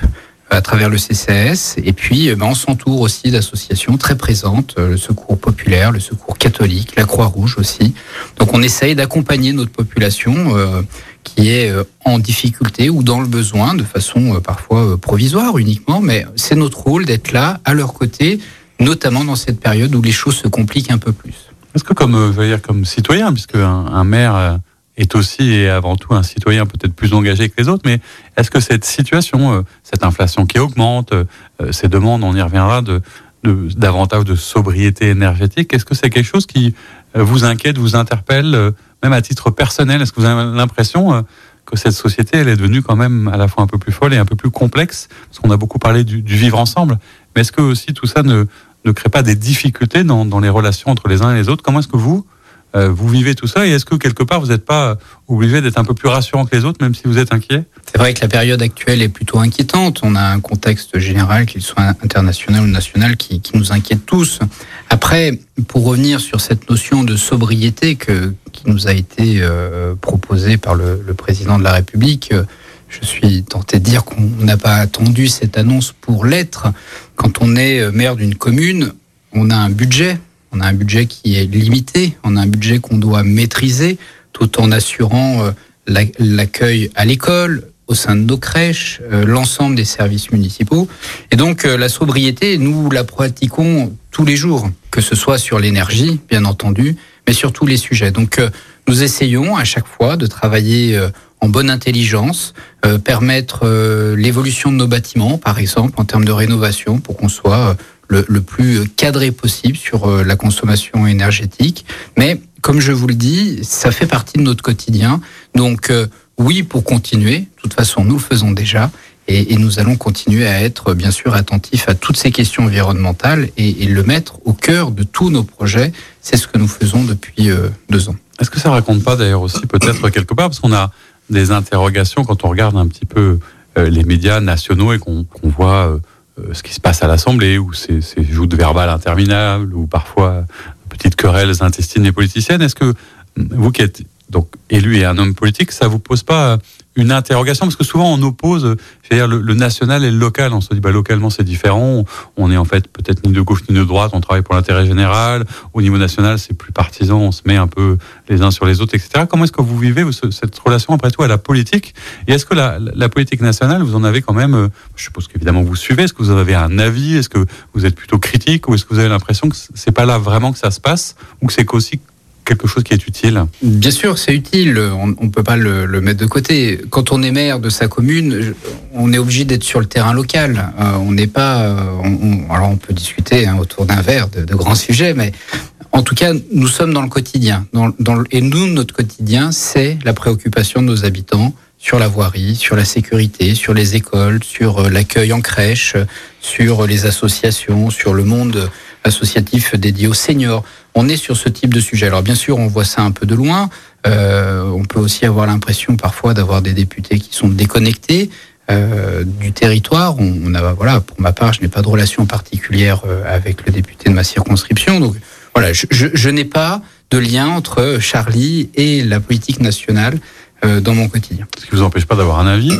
[0.51, 1.77] à travers le CCS.
[1.83, 6.95] Et puis, ben, on s'entoure aussi d'associations très présentes, le Secours populaire, le Secours catholique,
[6.95, 7.93] la Croix-Rouge aussi.
[8.37, 10.81] Donc, on essaye d'accompagner notre population euh,
[11.23, 16.01] qui est euh, en difficulté ou dans le besoin, de façon euh, parfois provisoire uniquement,
[16.01, 18.39] mais c'est notre rôle d'être là, à leur côté,
[18.79, 21.35] notamment dans cette période où les choses se compliquent un peu plus.
[21.75, 24.59] Est-ce que comme, je veux dire, comme citoyen, puisque un maire
[25.01, 27.99] est aussi et avant tout un citoyen peut-être plus engagé que les autres, mais
[28.37, 31.25] est-ce que cette situation, euh, cette inflation qui augmente, euh,
[31.71, 33.01] ces demandes, on y reviendra, de,
[33.43, 36.75] davantage de sobriété énergétique, est-ce que c'est quelque chose qui
[37.15, 40.01] euh, vous inquiète, vous interpelle, même à titre personnel?
[40.01, 41.25] Est-ce que vous avez l'impression
[41.65, 44.13] que cette société, elle est devenue quand même à la fois un peu plus folle
[44.13, 45.09] et un peu plus complexe?
[45.27, 46.99] Parce qu'on a beaucoup parlé du, vivre ensemble,
[47.35, 48.45] mais est-ce que aussi tout ça ne,
[48.85, 51.63] ne crée pas des difficultés dans, dans les relations entre les uns et les autres?
[51.63, 52.25] Comment est-ce que vous,
[52.73, 55.83] vous vivez tout ça et est-ce que quelque part vous n'êtes pas obligé d'être un
[55.83, 57.63] peu plus rassurant que les autres, même si vous êtes inquiet?
[57.91, 59.99] C'est vrai que la période actuelle est plutôt inquiétante.
[60.03, 64.39] On a un contexte général, qu'il soit international ou national, qui, nous inquiète tous.
[64.89, 70.57] Après, pour revenir sur cette notion de sobriété que, qui nous a été euh, proposée
[70.57, 72.43] par le, président de la République, euh,
[72.87, 76.67] je suis tenté de dire qu'on n'a pas attendu cette annonce pour l'être.
[77.15, 78.93] Quand on est maire d'une commune,
[79.33, 80.19] on a un budget
[80.51, 83.97] on a un budget qui est limité, on a un budget qu'on doit maîtriser
[84.33, 85.51] tout en assurant euh,
[86.19, 90.87] l'accueil à l'école, au sein de nos crèches, euh, l'ensemble des services municipaux.
[91.31, 95.59] Et donc euh, la sobriété, nous la pratiquons tous les jours, que ce soit sur
[95.59, 96.95] l'énergie, bien entendu,
[97.27, 98.11] mais sur tous les sujets.
[98.11, 98.41] Donc
[98.87, 100.99] nous essayons à chaque fois de travailler
[101.39, 102.53] en bonne intelligence,
[103.05, 103.65] permettre
[104.17, 107.77] l'évolution de nos bâtiments, par exemple, en termes de rénovation, pour qu'on soit
[108.11, 111.85] le, plus cadré possible sur euh, la consommation énergétique.
[112.17, 115.21] Mais comme je vous le dis, ça fait partie de notre quotidien.
[115.55, 118.91] Donc euh, oui, pour continuer, de toute façon, nous le faisons déjà.
[119.27, 123.85] Et, nous allons continuer à être bien sûr attentifs à toutes ces questions environnementales et,
[123.85, 125.93] le mettre au cœur de tous nos projets.
[126.21, 128.15] C'est ce que nous faisons depuis euh, deux ans.
[128.41, 130.91] Est-ce que ça raconte pas d'ailleurs aussi peut-être quelque part, parce qu'on a
[131.29, 133.39] des interrogations quand on regarde un petit peu
[133.77, 135.99] les médias nationaux et qu'on voit euh,
[136.53, 140.45] ce qui se passe à l'Assemblée, où c'est joutes verbales interminables, ou parfois
[140.89, 142.61] petites querelles intestines et politiciennes.
[142.61, 142.93] Est-ce que
[143.37, 146.57] vous qui êtes donc élu et un homme politique, ça vous pose pas
[146.95, 148.75] une interrogation parce que souvent on oppose,
[149.11, 150.53] dire le, national et le local.
[150.53, 152.05] On se dit bah localement c'est différent.
[152.37, 154.11] On est en fait peut-être ni de gauche ni de droite.
[154.13, 155.45] On travaille pour l'intérêt général.
[155.73, 157.19] Au niveau national c'est plus partisan.
[157.19, 157.97] On se met un peu
[158.29, 159.25] les uns sur les autres, etc.
[159.29, 161.93] Comment est-ce que vous vivez cette relation après tout à la politique?
[162.27, 165.63] Et est-ce que la, politique nationale vous en avez quand même euh, Je suppose qu'évidemment
[165.63, 166.03] vous suivez.
[166.03, 167.17] Est-ce que vous avez un avis?
[167.17, 168.69] Est-ce que vous êtes plutôt critique?
[168.69, 171.15] Ou est-ce que vous avez l'impression que c'est pas là vraiment que ça se passe?
[171.41, 171.99] Ou que c'est qu'aussi
[172.45, 174.79] quelque chose qui est utile Bien sûr, c'est utile.
[174.79, 176.79] On ne peut pas le, mettre de côté.
[176.89, 178.53] Quand on est maire de sa commune,
[178.93, 180.73] on est obligé d'être sur le terrain local.
[180.79, 181.61] Euh, on n'est pas.
[181.61, 181.77] Euh,
[182.49, 185.31] alors, on peut discuter hein, autour d'un verre de, grands sujets, mais
[185.91, 187.65] en tout cas, nous sommes dans le quotidien.
[188.31, 192.85] Et nous, notre quotidien, c'est la préoccupation de nos habitants sur la voirie, sur la
[192.85, 195.95] sécurité, sur les écoles, sur euh, l'accueil en crèche,
[196.39, 198.69] sur les associations, sur le monde
[199.03, 200.63] associatif dédié aux seniors.
[200.93, 202.07] On est sur ce type de sujet.
[202.07, 203.69] Alors bien sûr, on voit ça un peu de loin.
[204.07, 208.29] Euh, on peut aussi avoir l'impression parfois d'avoir des députés qui sont déconnectés
[208.69, 210.15] euh, du territoire.
[210.19, 213.71] On, a, voilà, pour ma part, je n'ai pas de relation particulière euh, avec le
[213.71, 214.99] député de ma circonscription.
[214.99, 215.15] Donc
[215.55, 220.17] voilà, je, je, n'ai pas de lien entre Charlie et la politique nationale
[220.81, 221.47] dans mon quotidien.
[221.57, 222.77] Ce qui vous empêche pas d'avoir un avis.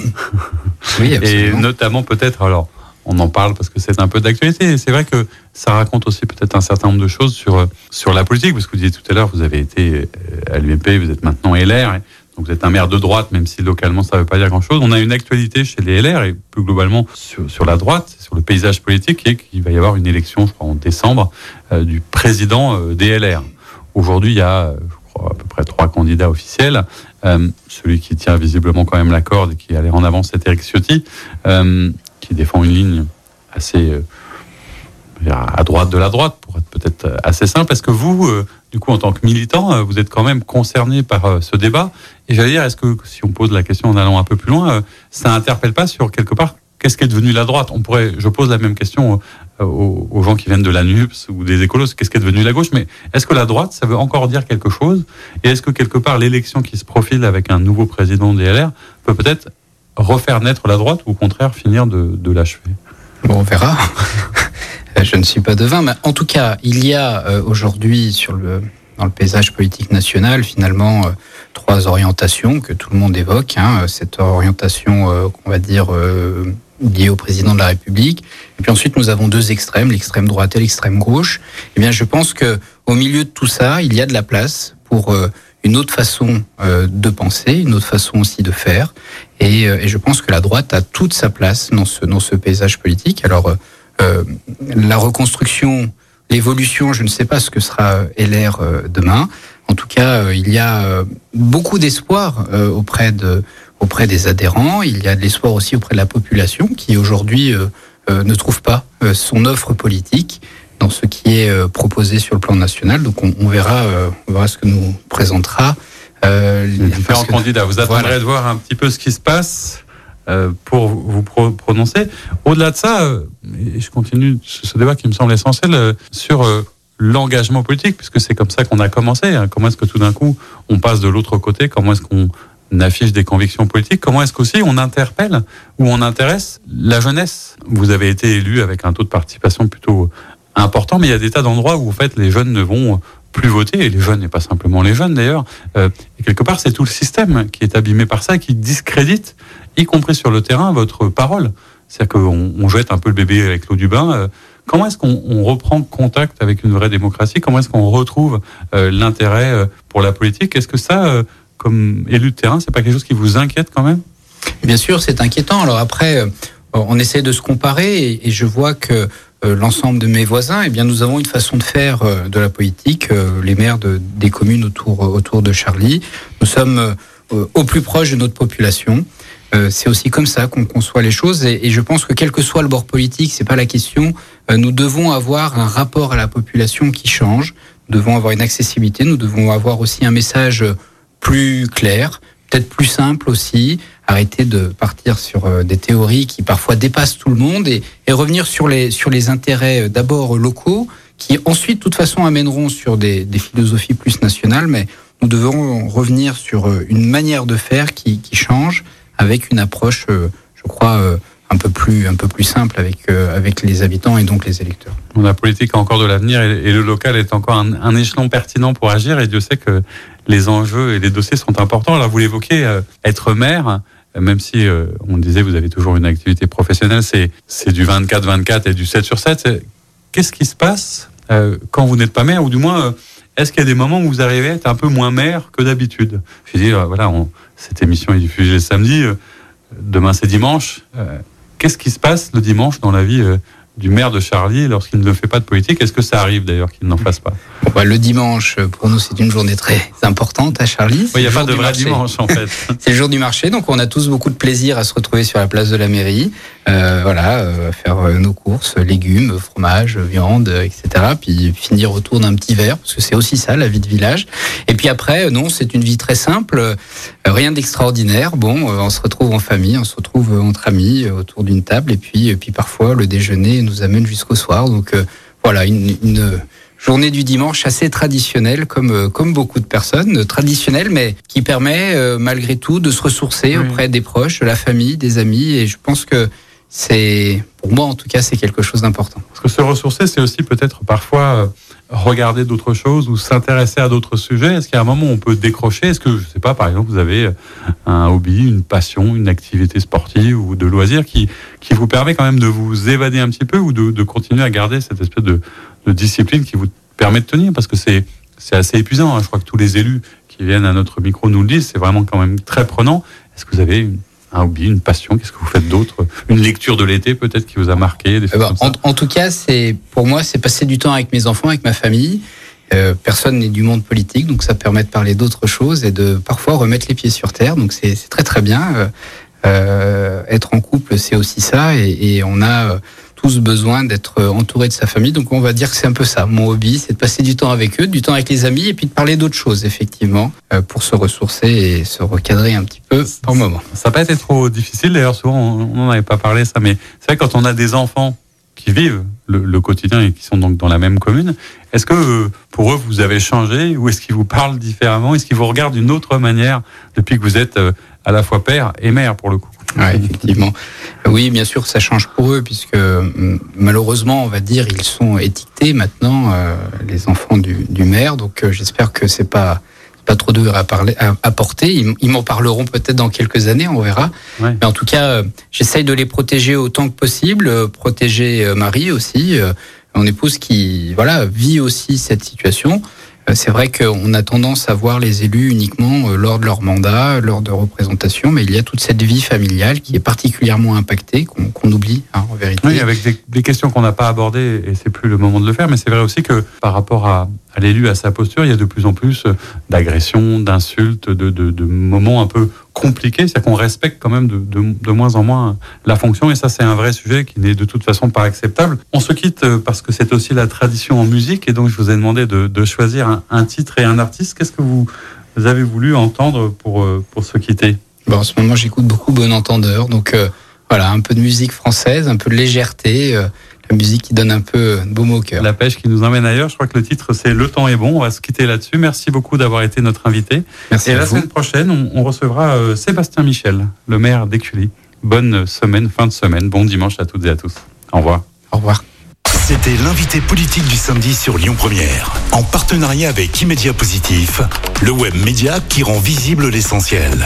[0.99, 1.57] oui, absolument.
[1.57, 2.69] Et notamment peut-être alors
[3.05, 4.77] on en parle parce que c'est un peu d'actualité.
[4.77, 8.23] C'est vrai que ça raconte aussi peut-être un certain nombre de choses sur, sur la
[8.23, 11.11] politique, parce que vous disiez tout à l'heure, vous avez été euh, à l'UMP, vous
[11.11, 11.93] êtes maintenant LR,
[12.37, 14.49] donc vous êtes un maire de droite, même si localement ça ne veut pas dire
[14.49, 14.79] grand-chose.
[14.81, 18.35] On a une actualité chez les LR et plus globalement sur, sur la droite, sur
[18.35, 21.31] le paysage politique, et qu'il va y avoir une élection, je crois, en décembre,
[21.71, 23.43] euh, du président euh, des LR.
[23.93, 24.73] Aujourd'hui, il y a
[25.19, 26.85] à peu près trois candidats officiels.
[27.67, 30.61] celui qui tient visiblement quand même la corde et qui allait en avant, c'est Eric
[30.61, 31.03] Ciotti,
[32.31, 33.05] qui défend une ligne
[33.51, 33.91] assez
[35.29, 37.73] à droite de la droite, pour être peut-être assez simple.
[37.73, 38.27] Est-ce que vous,
[38.71, 41.91] du coup, en tant que militant, vous êtes quand même concerné par ce débat?
[42.29, 44.51] Et j'allais dire, est-ce que si on pose la question en allant un peu plus
[44.51, 47.69] loin, ça interpelle pas sur quelque part qu'est-ce qui est devenu la droite?
[47.71, 49.19] On pourrait, je pose la même question
[49.59, 52.43] euh, aux, gens qui viennent de la NUPS ou des écolos, qu'est-ce qui est devenu
[52.43, 52.71] la gauche?
[52.73, 55.05] Mais est-ce que la droite, ça veut encore dire quelque chose?
[55.43, 58.71] Et est-ce que quelque part l'élection qui se profile avec un nouveau président des LR
[59.03, 59.49] peut peut-être
[59.95, 62.71] refaire naître la droite ou au contraire finir de, l'achever
[63.23, 63.77] Bon, on verra.
[65.01, 68.33] je ne suis pas devin, mais en tout cas, il y a euh, aujourd'hui sur
[68.33, 68.61] le
[68.97, 71.11] dans le paysage politique national finalement euh,
[71.53, 73.55] trois orientations que tout le monde évoque.
[73.57, 75.87] Hein, cette orientation, qu'on va dire
[76.81, 78.23] lié au président de la République.
[78.59, 81.41] Et puis ensuite, nous avons deux extrêmes, l'extrême droite et l'extrême gauche.
[81.75, 84.23] Eh bien, je pense que au milieu de tout ça, il y a de la
[84.23, 85.29] place pour euh,
[85.63, 88.93] une autre façon euh, de penser, une autre façon aussi de faire.
[89.39, 92.19] Et, euh, et, je pense que la droite a toute sa place dans ce, dans
[92.19, 93.23] ce paysage politique.
[93.25, 93.55] Alors,
[94.75, 95.91] la reconstruction,
[96.31, 98.59] l'évolution, je ne sais pas ce que sera LR
[98.89, 99.29] demain.
[99.67, 101.05] En tout cas, il y a
[101.35, 103.43] beaucoup d'espoir auprès de
[103.81, 107.53] auprès des adhérents, il y a de l'espoir aussi auprès de la population qui aujourd'hui
[107.53, 107.65] euh,
[108.09, 110.41] euh, ne trouve pas euh, son offre politique
[110.81, 113.03] dans ce qui est proposé sur le plan national.
[113.03, 113.83] Donc on, verra,
[114.27, 115.75] on verra ce que nous présentera.
[116.23, 117.65] les différents candidats.
[117.65, 119.83] Vous attendrez de voir un petit peu ce qui se passe
[120.65, 122.07] pour vous prononcer.
[122.45, 123.09] Au-delà de ça,
[123.75, 126.45] et je continue ce débat qui me semble essentiel sur
[126.97, 129.27] l'engagement politique, puisque c'est comme ça qu'on a commencé.
[129.27, 129.47] Hein.
[129.47, 130.37] Comment est-ce que tout d'un coup
[130.69, 131.69] on passe de l'autre côté?
[131.69, 132.29] Comment est-ce qu'on
[132.79, 135.41] affiche des convictions politiques, comment est-ce qu'aussi on interpelle
[135.77, 137.57] ou on intéresse la jeunesse?
[137.67, 140.09] Vous avez été élu avec un taux de participation plutôt
[140.55, 142.99] important, mais il y a des tas d'endroits où en fait les jeunes ne vont
[143.31, 145.45] plus voter, et les jeunes, et pas simplement les jeunes d'ailleurs.
[145.77, 145.89] Euh,
[146.19, 149.35] et quelque part, c'est tout le système qui est abîmé par ça, qui discrédite,
[149.77, 151.51] y compris sur le terrain, votre parole.
[151.87, 154.11] C'est-à-dire qu'on on jette un peu le bébé avec l'eau du bain.
[154.11, 154.27] Euh,
[154.65, 157.39] comment est-ce qu'on reprend contact avec une vraie démocratie?
[157.39, 158.41] Comment est-ce qu'on retrouve
[158.75, 160.55] euh, l'intérêt pour la politique?
[160.55, 161.23] Est-ce que ça,
[161.57, 164.01] comme élu de terrain, c'est pas quelque chose qui vous inquiète quand même?
[164.63, 165.61] Bien sûr, c'est inquiétant.
[165.61, 166.27] Alors après, euh,
[166.73, 169.07] on essaie de se comparer et, je vois que euh,
[169.43, 172.49] l'ensemble de mes voisins, eh bien, nous avons une façon de faire euh, de la
[172.49, 173.09] politique.
[173.43, 176.01] les maires de, des communes autour autour de Charlie,
[176.39, 176.95] nous sommes
[177.53, 179.05] au plus proche de notre population.
[179.69, 182.61] c'est aussi comme ça qu'on conçoit les choses et, je pense que quel que soit
[182.61, 184.13] le bord politique, c'est pas la question.
[184.49, 187.53] nous devons avoir un rapport à la population qui change.
[187.87, 189.03] Nous devons avoir une accessibilité.
[189.05, 190.65] Nous devons avoir aussi un message
[191.21, 192.19] plus clair,
[192.49, 193.79] peut-être plus simple aussi,
[194.11, 197.81] arrêter de partir sur euh, des théories qui parfois dépassent tout le monde et,
[198.11, 200.87] revenir sur les, sur les intérêts euh, d'abord locaux,
[201.17, 204.87] qui ensuite, de toute façon, amèneront sur des, philosophies plus nationales, mais
[205.21, 208.83] nous devons revenir sur euh, une manière de faire qui, qui change
[209.17, 210.99] avec une approche, je crois,
[211.51, 214.95] un peu plus un peu plus simple avec avec les habitants et donc les électeurs.
[215.15, 218.89] La politique a encore de l'avenir et, le local est encore un, échelon pertinent pour
[218.89, 219.83] agir et Dieu sait que
[220.25, 221.93] les enjeux et les dossiers sont importants.
[221.93, 223.81] Alors vous l'évoquez, être maire,
[224.19, 228.73] même si euh, on disait vous avez toujours une activité professionnelle, c'est du 24-24 et
[228.73, 229.63] du 7 sur 7.
[230.11, 232.95] Qu'est-ce qui se passe euh, quand vous n'êtes pas maire ou du moins
[233.37, 235.51] est-ce qu'il y a des moments où vous arrivez à être un peu moins maire
[235.55, 236.21] que d'habitude?
[236.53, 239.03] Je dis voilà, on, cette émission est diffusée le samedi,
[239.71, 240.81] demain c'est dimanche.
[241.57, 243.23] Qu'est-ce qui se passe le dimanche dans la vie
[243.81, 245.81] du maire de Charlie lorsqu'il ne fait pas de politique.
[245.81, 247.33] Est-ce que ça arrive d'ailleurs qu'il n'en fasse pas?
[247.73, 251.09] Bah, Le dimanche, pour nous, c'est une journée très importante à Charlie.
[251.15, 252.47] Il n'y a pas de vrai dimanche en fait.
[252.79, 255.23] c'est le jour du marché, donc on a tous beaucoup de plaisir à se retrouver
[255.23, 256.31] sur la place de la mairie,
[256.67, 261.15] voilà, euh, faire euh, nos courses, légumes, fromage, viande, etc.
[261.19, 264.27] Puis finir autour d'un petit verre, parce que c'est aussi ça la vie de village.
[264.67, 266.75] Et puis après, non, c'est une vie très simple,
[267.25, 268.37] rien d'extraordinaire.
[268.37, 271.97] Bon, on se retrouve en famille, on se retrouve entre amis autour d'une table, et
[271.97, 274.69] puis, et puis parfois le déjeuner nous amène jusqu'au soir.
[274.69, 274.93] Donc
[275.43, 276.41] voilà, une, une
[276.83, 281.93] journée du dimanche assez traditionnelle, comme, euh, comme beaucoup de personnes, traditionnelle, mais qui permet
[281.93, 285.51] euh, malgré tout de se ressourcer auprès des proches, de la famille, des amis.
[285.51, 286.27] Et je pense que
[286.73, 289.21] c'est, pour moi en tout cas, c'est quelque chose d'important.
[289.27, 291.47] Parce que se ressourcer, c'est aussi peut-être parfois euh,
[291.89, 294.55] regarder d'autres choses ou s'intéresser à d'autres sujets.
[294.55, 295.87] Est-ce qu'il y a un moment où on peut décrocher?
[295.87, 297.29] Est-ce que, je sais pas, par exemple, vous avez
[297.85, 301.27] un hobby, une passion, une activité sportive ou de loisir qui,
[301.59, 304.49] qui vous permet quand même de vous évader un petit peu ou de, continuer à
[304.49, 305.41] garder cette espèce de,
[305.87, 307.51] discipline qui vous permet de tenir?
[307.51, 308.05] Parce que c'est
[308.37, 309.13] c'est assez épuisant.
[309.13, 309.19] Hein.
[309.21, 311.67] Je crois que tous les élus qui viennent à notre micro nous le disent.
[311.67, 313.03] C'est vraiment quand même très prenant.
[313.35, 313.87] Est-ce que vous avez
[314.33, 317.55] un hobby, une passion Qu'est-ce que vous faites d'autre Une lecture de l'été peut-être qui
[317.55, 320.93] vous a marqué des en, en, tout cas, c'est pour moi, c'est passer du temps
[320.93, 322.21] avec mes enfants, avec ma famille.
[322.73, 326.15] Euh, personne n'est du monde politique, donc ça permet de parler d'autres choses et de
[326.15, 327.57] parfois remettre les pieds sur terre.
[327.57, 328.73] Donc c'est très très bien.
[328.75, 328.87] Euh,
[329.45, 332.79] euh, être en couple, c'est aussi ça, et, et on a
[333.21, 335.11] tous besoin d'être entouré de sa famille.
[335.11, 336.25] Donc on va dire que c'est un peu ça.
[336.25, 338.73] Mon hobby, c'est de passer du temps avec eux, du temps avec les amis, et
[338.73, 340.31] puis de parler d'autres choses, effectivement,
[340.67, 343.61] pour se ressourcer et se recadrer un petit peu par moment.
[343.73, 346.77] Ça n'a pas été trop difficile, d'ailleurs, souvent on n'en avait pas parlé ça, mais
[346.99, 348.15] c'est vrai quand on a des enfants
[348.55, 351.35] qui vivent le, quotidien et qui sont donc dans la même commune.
[351.71, 355.15] Est-ce que euh, pour eux vous avez changé ou est-ce qu'ils vous parlent différemment?
[355.15, 356.61] Est-ce qu'ils vous regardent d'une autre manière
[356.95, 357.71] depuis que vous êtes euh,
[358.05, 360.51] à la fois père et mère pour le coup Ouais, effectivement.
[361.05, 365.17] Oui, bien sûr, ça change pour eux puisque mm, malheureusement, on va dire, ils sont
[365.17, 366.55] étiquetés maintenant euh,
[366.87, 368.17] les enfants du, du maire.
[368.17, 369.61] Donc, j'espère que c'est pas
[370.05, 371.71] pas trop dur à, parler, à, porter.
[371.73, 374.09] Ils, m'en parleront peut-être dans quelques années, on verra.
[374.39, 378.55] Mais en tout cas, euh, j'essaye de les protéger autant que possible, euh, protéger euh,
[378.55, 379.39] Marie aussi,
[379.95, 382.81] mon épouse qui voilà vit aussi cette situation.
[383.29, 386.61] Euh, c'est vrai qu'on a tendance à voir les élus uniquement euh, lors de leur
[386.61, 390.75] mandat, lors de représentation, mais il y a toute cette vie familiale qui est particulièrement
[390.75, 392.61] impactée, qu'on oublie hein, en vérité.
[392.67, 395.53] Oui, avec des, questions qu'on n'a pas abordées, et c'est plus le moment de le
[395.53, 398.53] faire, mais c'est vrai aussi que par rapport à, l'élu, à sa posture, il y
[398.53, 399.33] a de plus en plus euh,
[399.69, 404.91] d'agressions, d'insultes, de, de moments un peu compliqué, c'est qu'on respecte quand même de, de,
[404.91, 407.83] moins en moins la fonction, et ça c'est un vrai sujet qui n'est de toute
[407.83, 408.77] façon pas acceptable.
[408.93, 411.75] On se quitte euh, parce que c'est aussi la tradition en musique, et donc je
[411.75, 414.37] vous ai demandé de, choisir un, un, titre et un artiste.
[414.37, 414.87] Qu'est-ce que vous,
[415.43, 417.77] avez voulu entendre pour, euh, pour se quitter?
[418.07, 420.29] Bon, En ce moment j'écoute beaucoup Bon Entendeur, donc euh,
[420.69, 423.19] voilà, un peu de musique française, un peu de légèreté
[423.71, 425.43] musique qui donne un peu de baume au cœur.
[425.43, 426.49] La pêche qui nous emmène ailleurs.
[426.49, 427.97] Je crois que le titre c'est Le temps est bon.
[427.97, 428.77] On va se quitter là-dessus.
[428.77, 430.43] Merci beaucoup d'avoir été notre invité.
[430.69, 434.69] Merci et la semaine prochaine, on, recevra euh, Sébastien Michel, le maire d'Écully.
[435.03, 436.49] Bonne semaine, fin de semaine.
[436.49, 437.55] Bon dimanche à toutes et à tous.
[437.91, 438.23] Au revoir.
[438.51, 438.83] Au revoir.
[439.47, 444.41] C'était l'invité politique du samedi sur Lyon Première, en partenariat avec Immédia Positif,
[444.81, 447.25] le web média qui rend visible l'essentiel.